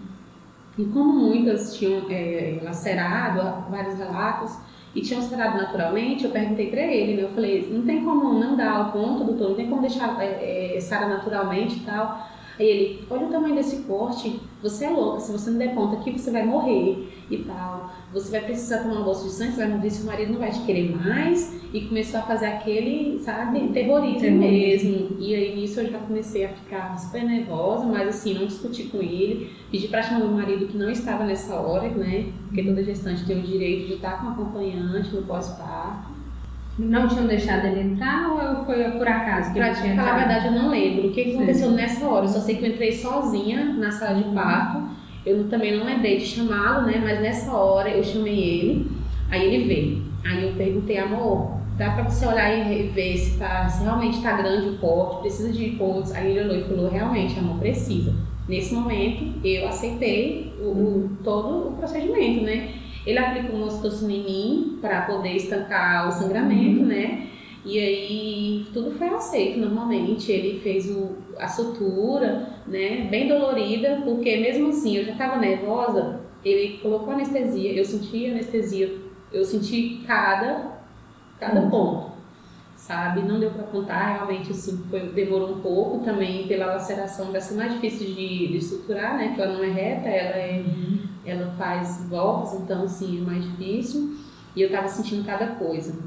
E 0.79 0.85
como 0.85 1.12
muitas 1.12 1.77
tinham 1.77 2.05
é, 2.11 2.59
lacerado, 2.62 3.71
vários 3.71 3.99
relatos, 3.99 4.59
e 4.95 5.01
tinham 5.03 5.23
sarado 5.23 5.59
naturalmente, 5.59 6.25
eu 6.25 6.31
perguntei 6.31 6.71
para 6.71 6.81
ele, 6.81 7.17
né? 7.17 7.23
Eu 7.23 7.29
falei, 7.29 7.69
não 7.71 7.83
tem 7.85 8.03
como 8.03 8.33
não 8.33 8.57
dar 8.57 8.89
o 8.89 8.93
ponto, 8.93 9.25
doutor, 9.25 9.51
não 9.51 9.57
tem 9.57 9.69
como 9.69 9.83
deixar 9.83 10.19
é, 10.23 10.77
é, 10.77 10.81
sarar 10.81 11.09
naturalmente 11.09 11.77
e 11.77 11.81
tal. 11.81 12.27
Aí 12.59 12.66
ele, 12.66 13.05
olha 13.11 13.27
o 13.27 13.31
tamanho 13.31 13.55
desse 13.55 13.83
corte, 13.83 14.40
você 14.62 14.87
é 14.87 14.90
louca, 14.90 15.21
se 15.21 15.31
você 15.31 15.51
não 15.51 15.59
der 15.59 15.75
ponta 15.75 15.97
aqui, 15.97 16.11
você 16.11 16.31
vai 16.31 16.45
morrer 16.45 17.09
e 17.31 17.38
tal. 17.38 17.92
Você 18.12 18.31
vai 18.31 18.40
precisar 18.40 18.79
tomar 18.79 19.01
um 19.01 19.05
bolso 19.05 19.25
de 19.25 19.33
sangue, 19.33 19.53
você 19.53 19.66
vai 19.66 19.77
morrer, 19.77 19.90
seu 19.90 20.07
marido 20.07 20.33
não 20.33 20.38
vai 20.38 20.51
te 20.51 20.61
querer 20.61 20.97
mais. 20.97 21.55
E 21.73 21.83
começou 21.83 22.21
a 22.21 22.23
fazer 22.23 22.47
aquele, 22.47 23.19
sabe, 23.19 23.69
terrorismo 23.69 24.38
mesmo. 24.38 25.16
E 25.19 25.35
aí 25.35 25.55
nisso 25.55 25.81
eu 25.81 25.90
já 25.90 25.99
comecei 25.99 26.47
a 26.47 26.49
ficar 26.49 26.97
super 26.99 27.23
nervosa, 27.25 27.85
mas 27.85 28.09
assim, 28.09 28.35
não 28.35 28.47
discuti 28.47 28.85
com 28.85 28.99
ele. 28.99 29.51
Pedi 29.71 29.88
para 29.88 30.03
chamar 30.03 30.21
meu 30.21 30.31
marido 30.31 30.66
que 30.66 30.79
não 30.79 30.90
estava 30.90 31.25
nessa 31.25 31.57
hora, 31.57 31.88
né? 31.90 32.33
Porque 32.47 32.62
toda 32.62 32.83
gestante 32.83 33.27
tem 33.27 33.38
o 33.38 33.42
direito 33.42 33.88
de 33.88 33.95
estar 33.95 34.23
com 34.23 34.29
acompanhante 34.31 35.14
no 35.14 35.23
pós-parto. 35.23 36.15
Não 36.79 37.09
tinham 37.09 37.27
deixado 37.27 37.67
ele 37.67 37.81
entrar 37.81 38.29
ou 38.29 38.65
foi 38.65 38.85
por 38.91 39.09
acaso 39.09 39.53
que 39.53 39.59
pra 39.59 39.69
ele 39.69 39.81
tinha 39.81 39.97
falar 39.97 40.12
a 40.12 40.19
verdade, 40.19 40.47
eu 40.47 40.53
não 40.53 40.69
lembro. 40.69 41.09
O 41.09 41.12
que, 41.12 41.25
que 41.25 41.35
aconteceu 41.35 41.71
nessa 41.71 42.07
hora? 42.07 42.27
Eu 42.27 42.29
só 42.29 42.41
sei 42.41 42.57
que 42.57 42.65
eu 42.65 42.71
entrei 42.71 42.93
sozinha 42.93 43.65
na 43.75 43.91
sala 43.91 44.21
de 44.21 44.25
parto. 44.35 44.83
Eu 45.25 45.49
também 45.49 45.77
não 45.77 45.87
lembrei 45.87 46.19
de 46.19 46.27
chamá-lo, 46.27 46.87
né? 46.87 47.01
Mas 47.03 47.21
nessa 47.21 47.53
hora 47.53 47.89
eu 47.89 48.05
chamei 48.05 48.39
ele. 48.39 48.91
Aí 49.31 49.55
ele 49.55 49.65
veio. 49.65 50.03
Aí 50.25 50.45
eu 50.45 50.53
perguntei, 50.53 50.99
amor, 50.99 51.57
dá 51.79 51.93
pra 51.93 52.05
você 52.05 52.27
olhar 52.27 52.53
e 52.53 52.89
ver 52.89 53.17
se, 53.17 53.39
tá, 53.39 53.67
se 53.69 53.83
realmente 53.83 54.21
tá 54.23 54.33
grande 54.33 54.69
o 54.69 54.79
corte, 54.79 55.21
precisa 55.23 55.53
de 55.53 55.71
pontos. 55.71 56.12
Aí 56.12 56.31
ele 56.31 56.41
olhou 56.41 56.59
e 56.59 56.65
falou, 56.65 56.91
realmente, 56.91 57.39
amor, 57.39 57.59
precisa. 57.59 58.15
Nesse 58.49 58.75
momento, 58.75 59.35
eu 59.45 59.67
aceitei 59.67 60.53
o, 60.61 60.69
o 60.69 61.11
todo 61.25 61.69
o 61.69 61.73
procedimento, 61.73 62.45
né? 62.45 62.75
Ele 63.07 63.19
aplicou 63.19 63.61
um 63.61 63.64
ocitocina 63.64 64.12
em 64.12 64.25
mim 64.25 64.79
para 64.81 65.03
poder 65.03 65.37
estancar 65.37 66.09
o 66.09 66.12
sangramento, 66.12 66.81
uhum. 66.81 66.87
né? 66.87 67.29
E 67.64 67.79
aí 67.79 68.66
tudo 68.73 68.90
foi 68.90 69.09
aceito 69.09 69.61
normalmente. 69.61 70.31
Ele 70.33 70.59
fez 70.59 70.90
o, 70.90 71.16
a 71.38 71.47
sutura, 71.47 72.49
né? 72.66 73.07
Bem 73.09 73.29
dolorida, 73.29 74.03
porque 74.05 74.37
mesmo 74.38 74.71
assim 74.71 74.97
eu 74.97 75.05
já 75.05 75.12
estava 75.12 75.37
nervosa. 75.37 76.21
Ele 76.45 76.79
colocou 76.79 77.12
anestesia, 77.12 77.73
eu 77.73 77.85
senti 77.85 78.27
anestesia, 78.27 78.92
eu 79.33 79.45
senti 79.45 80.03
cada, 80.07 80.79
cada 81.40 81.61
uhum. 81.61 81.71
ponto, 81.71 82.12
sabe? 82.77 83.23
Não 83.23 83.40
deu 83.40 83.51
para 83.51 83.64
contar, 83.64 84.14
realmente 84.14 84.53
assim, 84.53 84.85
foi, 84.88 85.01
demorou 85.09 85.57
um 85.57 85.61
pouco 85.61 86.05
também 86.05 86.47
pela 86.47 86.66
laceração, 86.66 87.33
vai 87.33 87.40
ser 87.40 87.55
mais 87.55 87.73
difícil 87.73 88.14
de, 88.14 88.47
de 88.49 88.61
suturar, 88.61 89.16
né? 89.16 89.33
Que 89.35 89.40
ela 89.40 89.55
não 89.55 89.64
é 89.64 89.71
reta, 89.71 90.09
ela 90.09 90.37
é. 90.37 90.64
Uhum 90.64 90.96
ela 91.27 91.53
faz 91.59 92.07
voltas, 92.09 92.61
então 92.61 92.85
assim 92.85 93.21
é 93.21 93.25
mais 93.25 93.45
difícil. 93.45 94.17
E 94.55 94.62
eu 94.62 94.69
estava 94.69 94.89
sentindo 94.89 95.27
cada 95.27 95.49
coisa. 95.49 95.99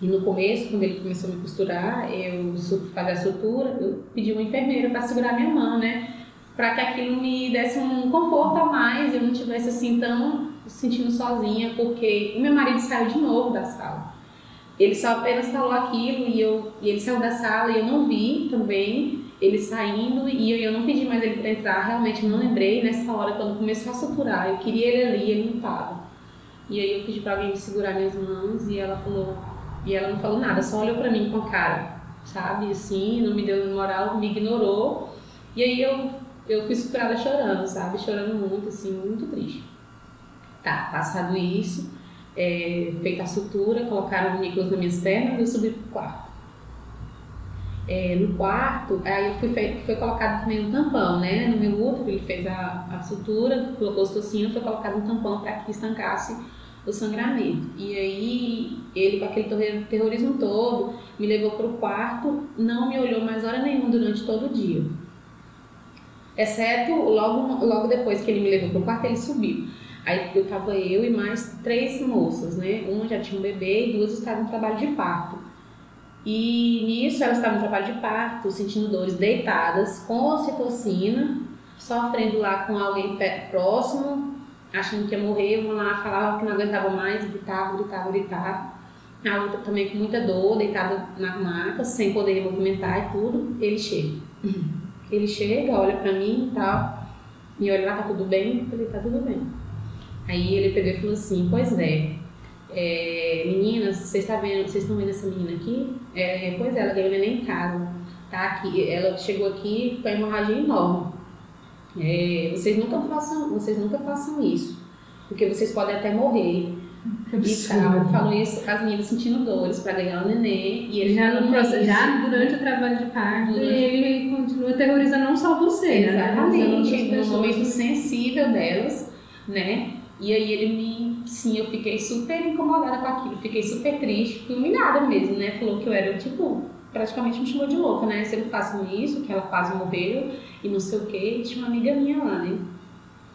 E 0.00 0.06
no 0.06 0.22
começo, 0.22 0.68
quando 0.68 0.82
ele 0.82 1.00
começou 1.00 1.30
a 1.30 1.34
me 1.34 1.40
costurar, 1.40 2.12
eu 2.12 2.54
fazer 2.92 3.12
a 3.12 3.16
sutura, 3.16 3.78
eu 3.80 4.04
pedi 4.14 4.32
uma 4.32 4.42
enfermeira 4.42 4.90
para 4.90 5.02
segurar 5.02 5.34
minha 5.34 5.48
mão, 5.48 5.78
né? 5.78 6.16
Para 6.54 6.74
que 6.74 6.80
aquilo 6.80 7.20
me 7.20 7.50
desse 7.50 7.78
um 7.78 8.10
conforto 8.10 8.56
a 8.56 8.66
mais, 8.66 9.14
eu 9.14 9.22
não 9.22 9.32
tivesse 9.32 9.68
assim 9.68 10.00
tão 10.00 10.50
sentindo 10.66 11.10
sozinha, 11.10 11.74
porque 11.76 12.34
o 12.36 12.40
meu 12.40 12.52
marido 12.52 12.80
saiu 12.80 13.08
de 13.08 13.18
novo 13.18 13.50
da 13.50 13.64
sala. 13.64 14.14
ele 14.78 14.94
só 14.94 15.12
apenas 15.12 15.48
falou 15.48 15.70
aquilo 15.70 16.28
e, 16.28 16.40
eu, 16.40 16.72
e 16.82 16.90
ele 16.90 17.00
saiu 17.00 17.20
da 17.20 17.30
sala 17.30 17.72
e 17.72 17.78
eu 17.78 17.86
não 17.86 18.06
vi 18.06 18.48
também 18.50 19.25
ele 19.40 19.58
saindo 19.58 20.28
e 20.28 20.50
eu, 20.50 20.58
eu 20.58 20.78
não 20.78 20.86
pedi 20.86 21.04
mais 21.04 21.22
ele 21.22 21.40
para 21.40 21.50
entrar, 21.50 21.86
realmente 21.86 22.24
não 22.26 22.38
lembrei. 22.38 22.82
Nessa 22.82 23.12
hora, 23.12 23.34
quando 23.34 23.58
começou 23.58 23.92
a 23.92 23.94
suturar, 23.94 24.48
eu 24.48 24.58
queria 24.58 24.86
ele 24.86 25.02
ali, 25.02 25.30
ele 25.30 25.50
não 25.54 25.60
tava. 25.60 26.06
E 26.68 26.80
aí 26.80 26.98
eu 26.98 27.04
pedi 27.04 27.20
para 27.20 27.32
alguém 27.32 27.54
segurar 27.54 27.94
minhas 27.94 28.14
mãos 28.14 28.66
e 28.68 28.78
ela 28.78 28.96
falou, 28.96 29.36
e 29.84 29.94
ela 29.94 30.08
não 30.08 30.18
falou 30.18 30.38
nada, 30.40 30.62
só 30.62 30.82
olhou 30.82 30.96
para 30.96 31.10
mim 31.10 31.30
com 31.30 31.38
a 31.38 31.50
cara, 31.50 32.00
sabe, 32.24 32.70
assim, 32.70 33.20
não 33.20 33.34
me 33.34 33.44
deu 33.44 33.72
moral, 33.72 34.18
me 34.18 34.30
ignorou. 34.30 35.14
E 35.54 35.62
aí 35.62 35.80
eu, 35.80 36.10
eu 36.48 36.66
fui 36.66 36.74
suturada 36.74 37.16
chorando, 37.16 37.66
sabe, 37.66 37.98
chorando 37.98 38.34
muito, 38.34 38.68
assim, 38.68 38.92
muito 38.92 39.26
triste. 39.26 39.62
Tá, 40.62 40.88
passado 40.90 41.36
isso, 41.36 41.92
é, 42.36 42.92
feita 43.00 43.22
a 43.22 43.26
sutura, 43.26 43.86
colocaram 43.86 44.36
o 44.36 44.40
Nicolas 44.40 44.70
nas 44.70 44.78
minhas 44.78 45.00
pernas 45.00 45.38
e 45.38 45.40
eu 45.42 45.46
subi 45.46 45.70
pro 45.70 45.92
quarto. 45.92 46.25
É, 47.88 48.16
no 48.16 48.34
quarto, 48.34 49.00
aí 49.04 49.32
fui 49.38 49.48
foi 49.48 49.94
colocado 49.94 50.42
também 50.42 50.66
um 50.66 50.72
tampão, 50.72 51.20
né? 51.20 51.46
No 51.46 51.56
meu 51.56 51.86
útero, 51.86 52.08
ele 52.08 52.18
fez 52.18 52.44
a, 52.44 52.88
a 52.90 53.00
sutura, 53.00 53.74
colocou 53.78 54.02
os 54.02 54.10
tocinhos, 54.10 54.52
foi 54.52 54.60
colocado 54.60 54.96
um 54.96 55.06
tampão 55.06 55.40
para 55.40 55.52
que 55.60 55.70
estancasse 55.70 56.36
o 56.84 56.92
sangramento. 56.92 57.68
E 57.76 57.96
aí, 57.96 58.78
ele, 58.94 59.20
com 59.20 59.26
aquele 59.26 59.84
terrorismo 59.84 60.34
todo, 60.34 60.94
me 61.18 61.26
levou 61.26 61.52
para 61.52 61.66
o 61.66 61.74
quarto, 61.74 62.48
não 62.58 62.88
me 62.88 62.98
olhou 62.98 63.20
mais 63.20 63.44
hora 63.44 63.62
nenhuma 63.62 63.90
durante 63.90 64.24
todo 64.26 64.46
o 64.46 64.48
dia. 64.48 64.84
Exceto 66.36 66.92
logo, 66.92 67.64
logo 67.64 67.86
depois 67.86 68.20
que 68.22 68.30
ele 68.30 68.40
me 68.40 68.50
levou 68.50 68.70
para 68.70 68.80
o 68.80 68.84
quarto, 68.84 69.04
ele 69.06 69.16
subiu. 69.16 69.68
Aí 70.04 70.30
eu 70.34 70.46
tava 70.46 70.76
eu 70.76 71.04
e 71.04 71.10
mais 71.10 71.58
três 71.64 72.00
moças, 72.00 72.56
né? 72.56 72.84
Uma 72.88 73.08
já 73.08 73.20
tinha 73.20 73.38
um 73.38 73.42
bebê 73.42 73.88
e 73.88 73.92
duas 73.94 74.12
estavam 74.12 74.44
em 74.44 74.48
trabalho 74.48 74.76
de 74.76 74.88
parto. 74.88 75.45
E 76.26 76.82
nisso 76.84 77.22
elas 77.22 77.36
estavam 77.36 77.58
em 77.58 77.60
trabalho 77.60 77.94
de 77.94 78.00
parto, 78.00 78.50
sentindo 78.50 78.88
dores 78.88 79.14
deitadas, 79.14 80.00
com 80.08 80.34
ocitocina, 80.34 81.40
sofrendo 81.78 82.38
lá 82.38 82.64
com 82.64 82.76
alguém 82.76 83.16
próximo, 83.48 84.34
achando 84.74 85.08
que 85.08 85.14
ia 85.14 85.22
morrer. 85.22 85.64
Uma 85.64 85.84
lá 85.84 85.96
falava 86.02 86.38
que 86.40 86.44
não 86.44 86.52
aguentava 86.52 86.90
mais, 86.90 87.24
gritava, 87.30 87.76
gritava, 87.76 88.10
gritava. 88.10 88.76
A 89.24 89.42
outra 89.42 89.58
também 89.58 89.88
com 89.88 89.98
muita 89.98 90.20
dor, 90.20 90.58
deitada 90.58 91.06
na 91.16 91.36
maca, 91.36 91.84
sem 91.84 92.12
poder 92.12 92.42
movimentar 92.42 93.06
e 93.06 93.12
tudo. 93.12 93.56
Ele 93.60 93.78
chega. 93.78 94.18
Ele 95.10 95.28
chega, 95.28 95.72
olha 95.72 95.96
pra 95.98 96.12
mim 96.12 96.50
e 96.50 96.54
tal, 96.54 97.06
e 97.60 97.70
olha 97.70 97.86
lá, 97.86 97.96
tá 97.98 98.02
tudo 98.02 98.24
bem? 98.24 98.58
Eu 98.58 98.66
falei, 98.66 98.86
tá 98.86 98.98
tudo 98.98 99.20
bem. 99.20 99.46
Aí 100.28 100.54
ele 100.54 100.74
pegou 100.74 100.90
e 100.90 100.96
falou 100.96 101.12
assim: 101.12 101.46
Pois 101.48 101.78
é, 101.78 102.15
é 102.70 103.44
meninas, 103.46 103.96
vocês 103.96 104.24
estão 104.24 104.36
tá 104.36 104.42
vendo, 104.42 104.68
vocês 104.68 104.84
estão 104.84 104.96
vendo 104.96 105.10
essa 105.10 105.26
menina 105.26 105.52
aqui? 105.52 105.96
É, 106.14 106.54
pois 106.58 106.74
é, 106.74 106.80
ela 106.80 106.94
ganhou 106.94 107.10
neném 107.10 107.42
em 107.42 107.44
casa, 107.44 107.88
tá 108.30 108.42
aqui, 108.44 108.90
ela 108.90 109.16
chegou 109.16 109.48
aqui 109.48 110.00
com 110.02 110.08
a 110.08 110.12
hemorragia 110.12 110.58
enorme. 110.58 111.12
É, 111.98 112.50
vocês 112.52 112.76
nunca 112.76 113.00
façam, 113.00 113.50
vocês 113.50 113.78
nunca 113.78 113.98
façam 113.98 114.42
isso, 114.42 114.82
porque 115.28 115.48
vocês 115.48 115.72
podem 115.72 115.96
até 115.96 116.12
morrer. 116.12 116.74
E 117.32 117.68
tal, 117.68 118.04
falou 118.10 118.32
isso, 118.32 118.68
as 118.68 118.82
meninas 118.82 119.06
sentindo 119.06 119.44
dores 119.44 119.78
para 119.78 119.92
ganhar 119.92 120.24
o 120.24 120.28
neném 120.28 120.88
e 120.90 121.00
ele 121.00 121.14
já 121.14 121.40
no 121.40 121.48
processo, 121.52 121.84
já 121.84 122.26
durante 122.28 122.54
o 122.54 122.58
trabalho 122.58 122.98
de 122.98 123.06
parto, 123.06 123.52
durante... 123.52 123.74
ele 123.74 124.30
continua 124.30 124.70
aterrorizando 124.70 125.24
não 125.24 125.36
só 125.36 125.58
você, 125.58 126.00
né? 126.00 126.14
Exatamente, 126.14 127.02
né? 127.08 127.16
no 127.18 127.26
momento 127.26 127.64
sensível 127.64 128.52
delas, 128.52 129.12
né? 129.46 129.92
E 130.20 130.32
aí 130.32 130.52
ele 130.52 130.74
me. 130.74 131.15
Sim, 131.26 131.58
eu 131.58 131.66
fiquei 131.66 131.98
super 131.98 132.46
incomodada 132.46 132.98
com 132.98 133.06
aquilo, 133.06 133.36
fiquei 133.38 133.62
super 133.62 133.98
triste, 133.98 134.46
fui 134.46 134.54
humilhada 134.54 135.00
mesmo, 135.02 135.36
né? 135.36 135.58
Falou 135.58 135.80
que 135.80 135.86
eu 135.86 135.92
era, 135.92 136.16
tipo, 136.16 136.62
praticamente 136.92 137.40
me 137.40 137.46
chamou 137.46 137.66
de 137.66 137.76
louca, 137.76 138.06
né? 138.06 138.24
Se 138.24 138.36
eu 138.36 138.46
faço 138.46 138.84
isso, 138.94 139.22
que 139.22 139.32
ela 139.32 139.42
quase 139.42 139.76
morreu 139.76 140.30
e 140.62 140.68
não 140.68 140.78
sei 140.78 141.00
o 141.00 141.06
quê. 141.06 141.38
E 141.38 141.42
tinha 141.42 141.58
uma 141.58 141.68
amiga 141.68 141.94
minha 141.94 142.22
lá, 142.22 142.38
né? 142.38 142.58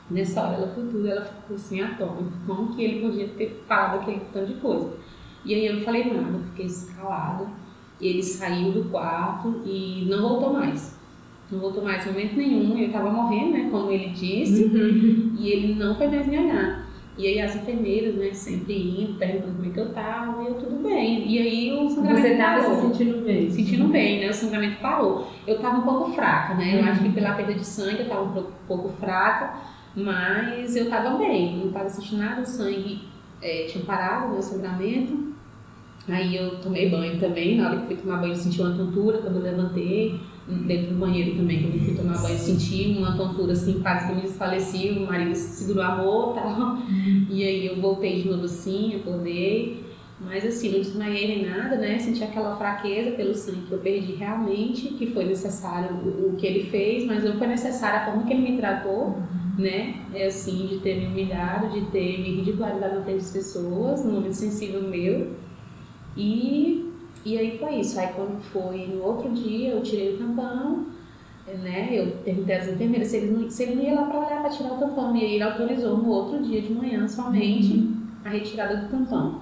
Nessa 0.10 0.42
hora 0.42 0.56
ela 0.56 0.68
foi 0.68 0.86
tudo, 0.86 1.08
ela 1.08 1.22
ficou 1.22 1.56
assim, 1.56 1.82
atônita. 1.82 2.32
Como 2.48 2.74
que 2.74 2.82
ele 2.82 3.02
podia 3.02 3.28
ter 3.28 3.64
falado 3.68 4.02
aquele 4.02 4.22
tanto 4.32 4.54
de 4.54 4.60
coisa? 4.60 4.94
E 5.44 5.54
aí 5.54 5.66
eu 5.66 5.76
não 5.76 5.82
falei 5.82 6.14
nada, 6.14 6.40
fiquei 6.52 6.68
calada. 6.96 7.48
Ele 8.00 8.24
saiu 8.24 8.72
do 8.72 8.90
quarto 8.90 9.62
e 9.66 10.06
não 10.10 10.22
voltou 10.22 10.54
mais 10.54 11.00
não 11.52 11.60
voltou 11.60 11.84
mais 11.84 12.06
em 12.06 12.12
momento 12.12 12.38
nenhum, 12.38 12.78
ele 12.78 12.86
estava 12.86 13.10
morrendo, 13.10 13.52
né, 13.52 13.68
como 13.70 13.92
ele 13.92 14.10
disse, 14.10 14.64
uhum. 14.64 15.36
e 15.38 15.50
ele 15.50 15.76
não 15.76 15.96
foi 15.96 16.08
mais 16.08 16.26
me 16.26 16.40
olhar. 16.40 16.81
E 17.18 17.28
aí 17.28 17.42
as 17.42 17.56
enfermeiras, 17.56 18.16
né, 18.16 18.34
sempre 18.34 18.74
indo, 19.02 19.18
perguntando 19.20 19.56
como 19.56 19.70
é 19.70 19.74
que 19.74 19.80
eu 19.80 19.94
tava, 19.94 20.44
e 20.44 20.48
eu 20.48 20.54
tudo 20.56 20.82
bem. 20.82 21.28
E 21.30 21.40
aí 21.40 21.72
o 21.74 21.90
sangramento 21.90 22.22
Você 22.28 22.38
tava 22.38 22.62
parou. 22.64 22.76
se 22.76 22.82
sentindo 22.82 23.26
bem? 23.26 23.50
Sentindo 23.52 23.88
bem, 23.90 24.20
né, 24.22 24.30
o 24.30 24.34
sangramento 24.34 24.82
parou. 24.82 25.28
Eu 25.46 25.60
tava 25.60 25.80
um 25.80 25.82
pouco 25.82 26.12
fraca, 26.14 26.54
né, 26.54 26.80
eu 26.80 26.86
acho 26.86 27.04
que 27.04 27.10
pela 27.10 27.34
perda 27.34 27.54
de 27.54 27.66
sangue 27.66 28.00
eu 28.00 28.08
tava 28.08 28.24
um 28.24 28.46
pouco, 28.68 28.90
fraca, 29.00 29.56
mas 29.96 30.76
eu 30.76 30.90
tava 30.90 31.18
bem, 31.18 31.58
não 31.58 31.72
tava 31.72 31.90
sentindo 31.90 32.20
nada, 32.20 32.42
o 32.42 32.46
sangue 32.46 33.02
é, 33.42 33.66
tinha 33.66 33.84
parado, 33.84 34.34
né, 34.34 34.40
o 34.40 34.42
sangramento. 34.42 35.32
Aí 36.10 36.36
eu 36.36 36.60
tomei 36.60 36.90
banho 36.90 37.20
também, 37.20 37.58
na 37.58 37.70
hora 37.70 37.80
que 37.82 37.88
fui 37.88 37.96
tomar 37.98 38.18
banho 38.18 38.34
eu 38.34 38.38
senti 38.38 38.60
uma 38.62 38.76
tontura 38.76 39.20
quando 39.20 39.36
eu 39.36 39.44
levantei 39.44 40.20
dentro 40.66 40.94
do 40.94 41.00
banheiro 41.00 41.38
também, 41.38 41.62
quando 41.62 41.76
eu 41.76 41.80
fui 41.82 41.96
tomar 41.96 42.22
banho, 42.22 42.38
senti 42.38 42.96
uma 42.98 43.16
tontura 43.16 43.54
assim, 43.54 43.82
quase 43.82 44.08
que 44.08 44.16
me 44.16 44.22
desfaleci, 44.22 44.90
o 44.90 45.06
marido 45.06 45.36
segurou 45.36 45.84
a 45.84 45.96
mão 45.96 46.32
e 46.32 46.36
tal. 46.36 46.78
E 47.30 47.44
aí 47.44 47.66
eu 47.68 47.82
voltei 47.82 48.22
de 48.22 48.30
novo 48.30 48.46
assim, 48.46 48.96
acordei. 48.96 49.82
Mas 50.24 50.46
assim, 50.46 50.72
não 50.72 50.80
desmaiei 50.80 51.28
nem 51.28 51.50
nada, 51.50 51.78
né? 51.78 51.98
Senti 51.98 52.24
aquela 52.24 52.56
fraqueza 52.56 53.12
pelo 53.12 53.34
sangue 53.34 53.66
que 53.68 53.72
eu 53.72 53.80
perdi 53.80 54.14
realmente, 54.14 54.90
que 54.90 55.08
foi 55.08 55.26
necessário 55.26 55.96
o, 55.96 56.30
o 56.30 56.36
que 56.36 56.46
ele 56.46 56.70
fez, 56.70 57.06
mas 57.06 57.24
não 57.24 57.34
foi 57.34 57.48
necessário 57.48 58.02
a 58.02 58.06
forma 58.06 58.24
que 58.24 58.34
ele 58.34 58.52
me 58.52 58.58
tratou, 58.58 59.18
né? 59.58 59.96
É 60.14 60.28
assim, 60.28 60.68
de 60.68 60.78
ter 60.78 61.00
me 61.00 61.08
humilhado, 61.08 61.70
de 61.70 61.82
ter 61.88 62.20
me 62.20 62.36
ridicularizado 62.36 62.96
na 62.96 63.02
frente 63.02 63.18
das 63.18 63.32
pessoas, 63.32 64.06
num 64.06 64.12
momento 64.12 64.34
sensível 64.34 64.84
meu. 64.84 65.32
E 66.16 66.91
e 67.26 67.38
aí 67.38 67.58
foi 67.58 67.76
isso. 67.76 68.00
Aí 68.00 68.10
quando 68.14 68.42
foi 68.42 68.88
no 68.88 69.04
outro 69.04 69.30
dia, 69.30 69.70
eu 69.70 69.84
tirei 69.84 70.16
o 70.16 70.18
tampão, 70.18 70.86
né? 71.48 71.90
Eu 71.92 72.12
perguntei 72.24 72.56
às 72.56 72.68
enfermeiras 72.68 73.08
se 73.08 73.18
ele 73.18 73.32
não, 73.32 73.50
se 73.50 73.64
ele 73.64 73.76
não 73.76 73.84
ia 73.84 73.96
lá 73.96 74.04
para 74.08 74.20
olhar 74.20 74.42
para 74.42 74.50
tirar 74.50 74.74
o 74.74 74.78
tampão. 74.78 75.16
E 75.16 75.24
aí 75.24 75.34
ele 75.36 75.44
autorizou 75.44 75.98
no 75.98 76.10
outro 76.10 76.42
dia 76.44 76.62
de 76.62 76.74
manhã 76.74 77.08
somente 77.08 77.74
uhum. 77.74 78.04
a 78.26 78.30
retirada 78.30 78.78
do 78.78 78.90
tampão. 78.90 79.42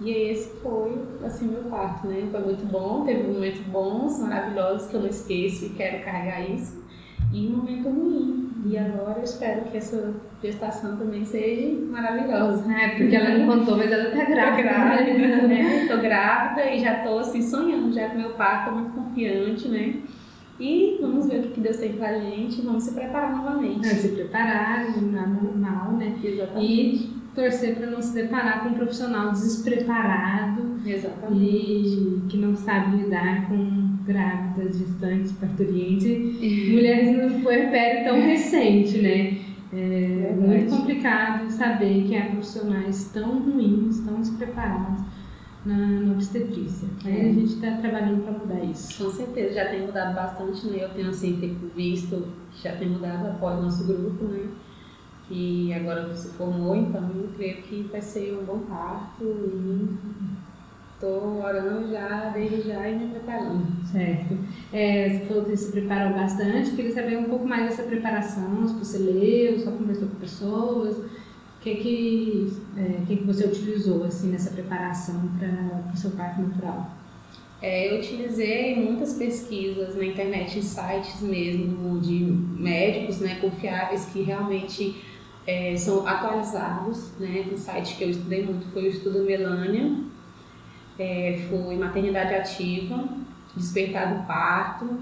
E 0.00 0.10
esse 0.10 0.56
foi, 0.60 0.98
assim, 1.24 1.48
meu 1.48 1.64
parto, 1.64 2.06
né? 2.06 2.28
Foi 2.30 2.40
muito 2.40 2.66
bom, 2.66 3.04
teve 3.04 3.32
momentos 3.32 3.60
bons, 3.62 4.18
maravilhosos, 4.18 4.88
que 4.88 4.94
eu 4.94 5.00
não 5.00 5.08
esqueço 5.08 5.66
e 5.66 5.68
quero 5.70 6.04
carregar 6.04 6.48
isso. 6.50 6.84
E 7.32 7.46
um 7.46 7.56
momento 7.56 7.88
ruim. 7.88 8.46
E 8.66 8.76
agora 8.76 9.18
eu 9.18 9.24
espero 9.24 9.62
que 9.66 9.76
essa 9.76 10.14
gestação 10.42 10.96
também 10.96 11.24
seja 11.24 11.72
maravilhosa. 11.88 12.72
É, 12.72 12.88
porque 12.96 13.14
ela 13.14 13.38
não 13.38 13.46
contou, 13.46 13.76
mas 13.76 13.92
ela 13.92 14.10
tá 14.10 14.24
grávida. 14.24 14.56
Tô 14.56 14.62
grávida, 14.62 15.48
né? 15.48 15.86
Tô 15.88 15.98
grávida 15.98 16.70
e 16.72 16.80
já 16.80 16.94
tô 17.04 17.18
assim 17.18 17.42
sonhando 17.42 17.92
já 17.92 18.08
com 18.08 18.18
meu 18.18 18.30
parto, 18.30 18.70
tô 18.70 18.76
muito 18.76 18.92
confiante, 18.92 19.68
né? 19.68 19.96
E 20.58 20.98
vamos 21.00 21.26
ver 21.26 21.40
o 21.40 21.50
que 21.50 21.60
Deus 21.60 21.76
tem 21.76 21.92
pra 21.92 22.18
gente, 22.18 22.62
vamos 22.62 22.84
se 22.84 22.94
preparar 22.94 23.36
novamente. 23.36 23.86
É, 23.86 23.90
se 23.90 24.08
preparar, 24.08 24.86
normal, 25.00 25.92
né? 25.92 26.16
Exatamente. 26.24 27.04
E 27.04 27.16
torcer 27.34 27.76
para 27.76 27.86
não 27.88 28.00
se 28.00 28.14
deparar 28.14 28.62
com 28.62 28.70
um 28.70 28.74
profissional 28.74 29.30
despreparado. 29.32 30.80
Exatamente. 30.84 31.44
E 31.44 32.22
que 32.28 32.38
não 32.38 32.56
sabe 32.56 32.96
lidar 32.96 33.46
com 33.48 33.95
grávidas, 34.06 34.78
gestantes, 34.78 35.32
parturientes, 35.32 36.36
mulheres 36.70 37.16
no 37.16 37.40
puerpério 37.40 38.04
tão 38.04 38.20
recente, 38.20 38.98
né? 38.98 39.38
É, 39.72 40.32
muito 40.34 40.70
complicado 40.70 41.50
saber 41.50 42.04
que 42.04 42.16
há 42.16 42.26
profissionais 42.26 43.10
tão 43.12 43.40
ruins, 43.40 44.00
tão 44.00 44.20
despreparados 44.20 45.02
na, 45.64 45.76
na 45.76 46.12
obstetrícia. 46.12 46.88
É. 47.04 47.22
a 47.22 47.32
gente 47.32 47.54
está 47.54 47.72
trabalhando 47.78 48.22
para 48.22 48.32
mudar 48.32 48.64
isso. 48.64 49.04
Com 49.04 49.10
certeza, 49.10 49.54
já 49.54 49.68
tem 49.68 49.84
mudado 49.84 50.14
bastante, 50.14 50.66
né? 50.68 50.84
Eu 50.84 50.90
tenho 50.90 51.10
assim 51.10 51.58
visto 51.74 52.28
que 52.52 52.62
já 52.62 52.76
tem 52.76 52.88
mudado 52.88 53.26
após 53.26 53.58
o 53.58 53.62
nosso 53.62 53.86
grupo, 53.86 54.24
né? 54.26 54.48
Que 55.26 55.72
agora 55.74 56.14
se 56.14 56.28
formou, 56.34 56.76
então 56.76 57.02
eu 57.02 57.28
creio 57.36 57.62
que 57.62 57.82
vai 57.90 58.00
ser 58.00 58.38
um 58.40 58.44
bom 58.44 58.60
parto 58.60 59.24
e 59.24 59.88
Estou 60.96 61.42
orando 61.44 61.90
já, 61.90 62.30
desde 62.30 62.62
já 62.62 62.88
e 62.88 62.98
me 62.98 63.10
preparando. 63.10 63.66
Certo. 63.84 64.38
É, 64.72 65.10
você 65.10 65.26
falou 65.26 65.44
que 65.44 65.54
se 65.54 65.70
preparou 65.70 66.14
bastante, 66.14 66.70
queria 66.70 66.94
saber 66.94 67.18
um 67.18 67.24
pouco 67.24 67.46
mais 67.46 67.68
dessa 67.68 67.82
preparação, 67.82 68.66
se 68.66 68.74
você 68.74 68.98
leu, 68.98 69.58
só 69.58 69.72
conversou 69.72 70.08
com 70.08 70.14
pessoas, 70.14 70.96
o 70.96 71.04
que 71.60 71.74
que, 71.74 72.52
é, 72.78 73.02
que, 73.06 73.16
que 73.16 73.24
você 73.24 73.44
utilizou 73.44 74.04
assim, 74.04 74.30
nessa 74.30 74.50
preparação 74.52 75.20
para 75.38 75.92
o 75.92 75.96
seu 75.98 76.12
parto 76.12 76.40
natural? 76.40 76.90
É, 77.60 77.92
eu 77.92 77.98
utilizei 77.98 78.76
muitas 78.76 79.14
pesquisas 79.14 79.96
na 79.96 80.04
internet, 80.06 80.58
em 80.58 80.62
sites 80.62 81.20
mesmo 81.20 82.00
de 82.00 82.24
médicos 82.58 83.20
né, 83.20 83.38
confiáveis 83.38 84.06
que 84.06 84.22
realmente 84.22 85.02
é, 85.46 85.76
são 85.76 86.06
atualizados. 86.06 87.10
Né? 87.18 87.46
O 87.52 87.56
site 87.58 87.96
que 87.96 88.04
eu 88.04 88.10
estudei 88.10 88.44
muito 88.44 88.66
foi 88.72 88.84
o 88.84 88.88
Estudo 88.88 89.24
Melânia, 89.24 90.06
é, 90.98 91.46
foi 91.48 91.76
maternidade 91.76 92.34
ativa, 92.34 93.04
despertar 93.54 94.14
do 94.14 94.26
parto, 94.26 94.98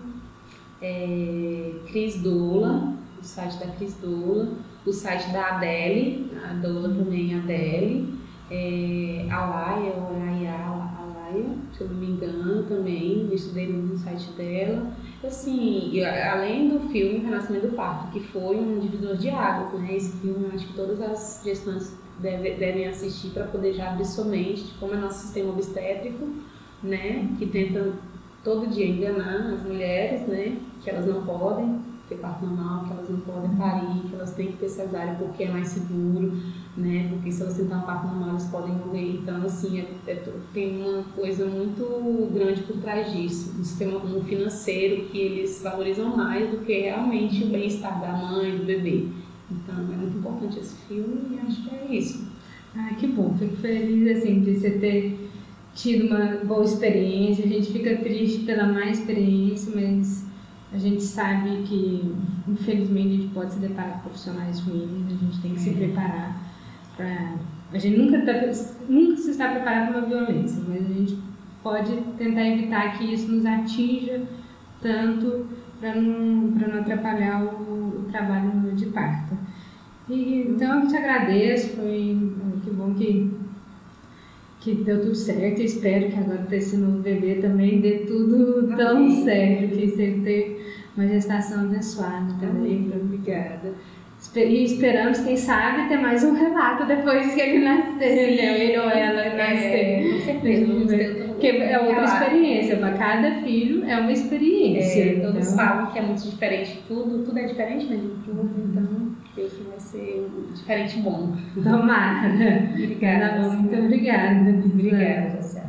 é, 0.80 1.72
Cris 1.86 2.20
Doula, 2.20 2.94
o 3.20 3.24
site 3.24 3.58
da 3.58 3.66
Cris 3.68 3.94
Doula, 3.94 4.52
o 4.84 4.92
site 4.92 5.30
da 5.30 5.56
Adele, 5.56 6.30
a 6.44 6.54
Doula 6.54 6.88
também 6.88 7.34
Adele, 7.34 8.14
é, 8.50 9.26
Alaia, 9.30 9.94
Alaia, 9.94 10.52
Alaia, 10.52 11.56
se 11.72 11.80
eu 11.80 11.88
não 11.88 11.96
me 11.96 12.06
engano 12.06 12.64
também, 12.64 13.28
estudei 13.32 13.72
no 13.72 13.96
site 13.96 14.30
dela. 14.32 14.92
Assim, 15.24 16.02
além 16.04 16.68
do 16.68 16.80
filme 16.88 17.20
Renascimento 17.20 17.68
do 17.68 17.76
Parto, 17.76 18.12
que 18.12 18.20
foi 18.20 18.56
um 18.56 18.78
divisor 18.78 19.16
de 19.16 19.30
águas, 19.30 19.80
né? 19.80 19.96
Esse 19.96 20.12
filme, 20.18 20.48
acho 20.54 20.66
que 20.66 20.74
todas 20.74 21.00
as 21.00 21.40
gestantes 21.42 21.96
deve, 22.18 22.54
devem 22.54 22.86
assistir 22.88 23.30
para 23.30 23.44
poder 23.44 23.72
já 23.74 23.90
abrir 23.90 24.04
sua 24.04 24.24
mente 24.24 24.64
de 24.64 24.72
como 24.74 24.94
é 24.94 24.96
nosso 24.96 25.20
sistema 25.20 25.50
obstétrico, 25.50 26.28
né? 26.82 27.28
Que 27.38 27.46
tenta 27.46 27.92
todo 28.42 28.66
dia 28.66 28.86
enganar 28.86 29.52
as 29.52 29.62
mulheres, 29.62 30.26
né? 30.28 30.58
Que 30.82 30.90
elas 30.90 31.06
não 31.06 31.24
podem 31.24 31.80
ter 32.08 32.16
parto 32.16 32.44
normal, 32.44 32.84
que 32.84 32.92
elas 32.92 33.08
não 33.08 33.20
podem 33.20 33.56
parir, 33.56 34.00
que 34.08 34.14
elas 34.14 34.32
têm 34.32 34.48
que 34.48 34.58
ter 34.58 34.68
cesárea 34.68 35.14
porque 35.14 35.44
é 35.44 35.50
mais 35.50 35.68
seguro, 35.68 36.36
né? 36.76 37.08
Porque 37.08 37.32
se 37.32 37.42
elas 37.42 37.56
tentarem 37.56 37.84
parto 37.84 38.06
normal, 38.08 38.30
elas 38.30 38.46
podem 38.48 38.74
morrer. 38.74 39.20
Então, 39.22 39.42
assim, 39.42 39.80
é, 39.80 39.88
é, 40.06 40.22
tem 40.52 40.82
uma 40.82 41.02
coisa 41.16 41.46
muito 41.46 42.30
grande 42.32 42.62
por 42.62 42.76
trás 42.76 43.10
disso. 43.12 43.54
Um 43.58 43.64
sistema 43.64 43.98
um 43.98 44.22
financeiro 44.22 45.06
que 45.06 45.18
eles 45.18 45.62
valorizam 45.62 46.14
mais 46.14 46.50
do 46.50 46.58
que 46.58 46.80
realmente 46.80 47.44
o 47.44 47.48
bem-estar 47.48 48.00
da 48.00 48.12
mãe, 48.12 48.58
do 48.58 48.64
bebê. 48.64 49.08
Esse 50.46 50.76
filme 50.86 51.36
e 51.36 51.46
acho 51.46 51.62
que 51.62 51.74
é 51.74 51.94
isso. 51.94 52.26
Ah, 52.76 52.94
que 52.94 53.06
bom. 53.06 53.34
Fico 53.38 53.56
feliz, 53.56 54.18
assim, 54.18 54.40
de 54.40 54.54
você 54.54 54.70
ter 54.70 55.30
tido 55.74 56.06
uma 56.06 56.44
boa 56.44 56.64
experiência. 56.64 57.44
A 57.44 57.48
gente 57.48 57.72
fica 57.72 57.96
triste 57.96 58.44
pela 58.44 58.66
má 58.66 58.86
experiência, 58.86 59.72
mas 59.74 60.26
a 60.72 60.78
gente 60.78 61.02
sabe 61.02 61.62
que, 61.64 62.14
infelizmente, 62.48 63.08
a 63.08 63.16
gente 63.16 63.28
pode 63.28 63.52
se 63.54 63.60
deparar 63.60 63.94
com 63.94 64.08
profissionais 64.08 64.60
ruins, 64.60 65.06
a 65.06 65.24
gente 65.24 65.40
tem 65.40 65.52
que 65.52 65.58
é. 65.58 65.60
se 65.60 65.70
preparar 65.70 66.36
para. 66.96 67.34
A 67.72 67.78
gente 67.78 67.96
nunca, 67.96 68.20
tá, 68.24 68.32
nunca 68.88 69.16
se 69.16 69.30
está 69.30 69.48
preparado 69.50 69.92
para 69.92 69.98
uma 70.00 70.08
violência, 70.08 70.62
mas 70.68 70.84
a 70.84 70.94
gente 70.94 71.18
pode 71.62 71.92
tentar 72.18 72.46
evitar 72.46 72.96
que 72.96 73.12
isso 73.12 73.32
nos 73.32 73.46
atinja 73.46 74.22
tanto 74.80 75.46
para 75.80 75.94
não, 75.94 76.50
não 76.50 76.80
atrapalhar 76.80 77.42
o, 77.42 78.00
o, 78.00 78.08
trabalho 78.10 78.72
de 78.74 78.86
parto. 78.86 79.36
E, 80.08 80.48
então 80.48 80.82
eu 80.82 80.88
te 80.88 80.96
agradeço, 80.96 81.76
foi 81.76 82.18
que 82.62 82.70
bom 82.70 82.92
que, 82.94 83.30
que 84.60 84.74
deu 84.74 85.00
tudo 85.00 85.14
certo. 85.14 85.60
Eu 85.60 85.64
espero 85.64 86.10
que 86.10 86.18
agora 86.18 86.42
para 86.42 86.56
esse 86.56 86.76
novo 86.76 86.98
bebê 86.98 87.36
também 87.36 87.80
dê 87.80 87.98
tudo 88.00 88.74
tão 88.76 89.08
certo, 89.10 89.76
que 89.76 89.86
você 89.88 90.20
tenha 90.22 90.56
uma 90.96 91.06
gestação 91.06 91.62
abençoada 91.64 92.34
também. 92.40 92.90
Obrigada. 92.94 93.72
E 94.34 94.64
esperamos, 94.64 95.18
quem 95.18 95.36
sabe, 95.36 95.86
ter 95.88 95.98
mais 95.98 96.24
um 96.24 96.32
relato 96.32 96.86
depois 96.86 97.34
que 97.34 97.40
ele 97.40 97.64
nascer, 97.64 98.08
Sim, 98.08 98.36
né? 98.36 98.64
ele 98.64 98.78
ou 98.78 98.88
ela 98.88 99.20
é, 99.20 99.36
nascer. 99.36 100.12
Com 100.12 100.24
certeza, 100.24 101.24
Porque 101.26 101.46
é 101.46 101.78
outra 101.78 102.04
experiência, 102.04 102.76
para 102.78 102.92
cada 102.94 103.32
filho 103.42 103.84
é 103.84 103.98
uma 103.98 104.10
experiência. 104.10 105.02
É, 105.02 105.20
todos 105.20 105.52
então... 105.52 105.66
falam 105.66 105.92
que 105.92 105.98
é 105.98 106.02
muito 106.02 106.22
diferente, 106.22 106.82
tudo, 106.88 107.22
tudo 107.22 107.38
é 107.38 107.44
diferente, 107.44 107.86
né? 107.86 108.00
Tudo, 108.24 108.50
então, 108.70 109.13
creio 109.34 109.50
que 109.50 109.62
vai 109.64 109.80
ser 109.80 110.30
diferente 110.54 111.00
bom. 111.00 111.36
Tomara. 111.62 112.28
obrigada. 112.72 113.42
Tá 113.42 113.48
muito 113.48 113.74
obrigada. 113.74 114.50
Obrigada, 114.50 115.36
José. 115.36 115.66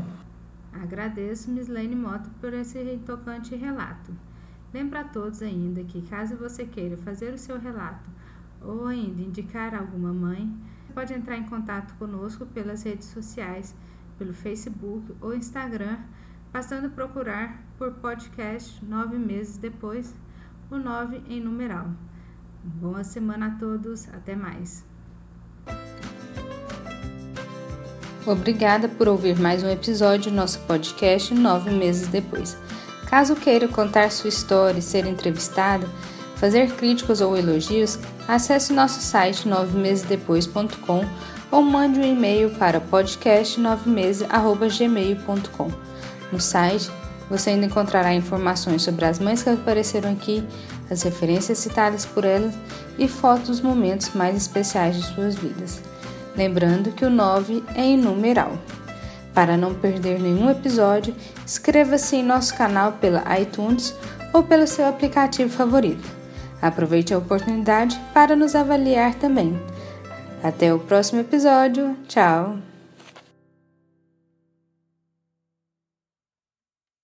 Agradeço, 0.74 1.52
Miss 1.52 1.68
Lane 1.68 1.96
Mota, 1.96 2.30
por 2.40 2.54
esse 2.54 3.00
tocante 3.06 3.56
relato. 3.56 4.14
Lembro 4.74 5.00
a 5.00 5.04
todos 5.04 5.42
ainda 5.42 5.84
que, 5.84 6.02
caso 6.02 6.36
você 6.36 6.66
queira 6.66 6.98
fazer 6.98 7.34
o 7.34 7.38
seu 7.38 7.58
relato 7.60 8.10
ou 8.62 8.88
ainda 8.88 9.22
indicar 9.22 9.74
alguma 9.74 10.14
mãe, 10.14 10.54
pode 10.94 11.14
entrar 11.14 11.38
em 11.38 11.44
contato 11.44 11.94
conosco 11.96 12.46
pelas 12.46 12.84
redes 12.84 13.08
sociais, 13.08 13.76
pelo 14.18 14.34
Facebook 14.34 15.14
ou 15.22 15.36
Instagram, 15.36 15.98
passando 16.52 16.88
a 16.88 16.90
procurar 16.90 17.62
por 17.78 17.92
podcast 17.96 18.84
nove 18.84 19.18
meses 19.18 19.58
depois, 19.58 20.16
o 20.72 20.78
nove 20.78 21.22
em 21.28 21.42
numeral. 21.42 21.90
Boa 22.68 23.04
semana 23.04 23.46
a 23.46 23.52
todos, 23.52 24.10
até 24.10 24.36
mais. 24.36 24.84
Obrigada 28.26 28.90
por 28.90 29.08
ouvir 29.08 29.40
mais 29.40 29.62
um 29.62 29.70
episódio 29.70 30.32
do 30.32 30.36
nosso 30.36 30.58
podcast 30.62 31.32
nove 31.32 31.70
meses 31.70 32.08
depois. 32.08 32.58
Caso 33.08 33.36
queira 33.36 33.68
contar 33.68 34.12
sua 34.12 34.30
história 34.30 34.80
e 34.80 34.82
ser 34.82 35.06
entrevistada, 35.06 35.88
fazer 36.38 36.72
críticas 36.72 37.22
ou 37.22 37.38
elogios, 37.38 38.00
acesse 38.28 38.74
nosso 38.74 39.00
site 39.00 39.48
9mesesdepois.com 39.48 41.06
ou 41.52 41.62
mande 41.62 42.00
um 42.00 42.04
e-mail 42.04 42.50
para 42.56 42.82
podcast9meses@gmail.com. 42.82 45.72
No 46.32 46.42
site, 46.42 46.90
você 47.30 47.52
ainda 47.52 47.68
encontrará 47.68 48.12
informações 48.14 48.82
sobre 48.82 49.06
as 49.06 49.20
mães 49.20 49.44
que 49.44 49.50
apareceram 49.50 50.12
aqui, 50.12 50.44
as 50.90 51.02
referências 51.04 51.58
citadas 51.58 52.06
por 52.06 52.26
elas 52.26 52.54
e 52.98 53.08
fotos 53.08 53.48
dos 53.48 53.62
momentos 53.62 54.14
mais 54.14 54.36
especiais 54.36 54.96
de 54.96 55.04
suas 55.14 55.36
vidas. 55.36 55.82
Lembrando 56.36 56.92
que 56.92 57.06
o 57.06 57.10
9 57.10 57.64
é 57.76 57.84
em 57.84 57.98
numeral. 57.98 58.58
Para 59.34 59.58
não 59.58 59.74
perder 59.74 60.20
nenhum 60.20 60.50
episódio, 60.50 61.16
inscreva-se 61.44 62.16
em 62.16 62.24
nosso 62.24 62.56
canal 62.56 62.94
pela 62.94 63.24
iTunes 63.40 63.94
ou 64.34 64.44
pelo 64.44 64.68
seu 64.68 64.86
aplicativo 64.88 65.50
favorito. 65.50 66.08
Aproveite 66.62 67.14
a 67.14 67.18
oportunidade 67.18 68.00
para 68.14 68.36
nos 68.36 68.56
avaliar 68.56 69.16
também. 69.16 69.60
Até 70.42 70.74
o 70.74 70.80
próximo 70.80 71.22
episódio. 71.22 71.98
Tchau! 72.08 72.75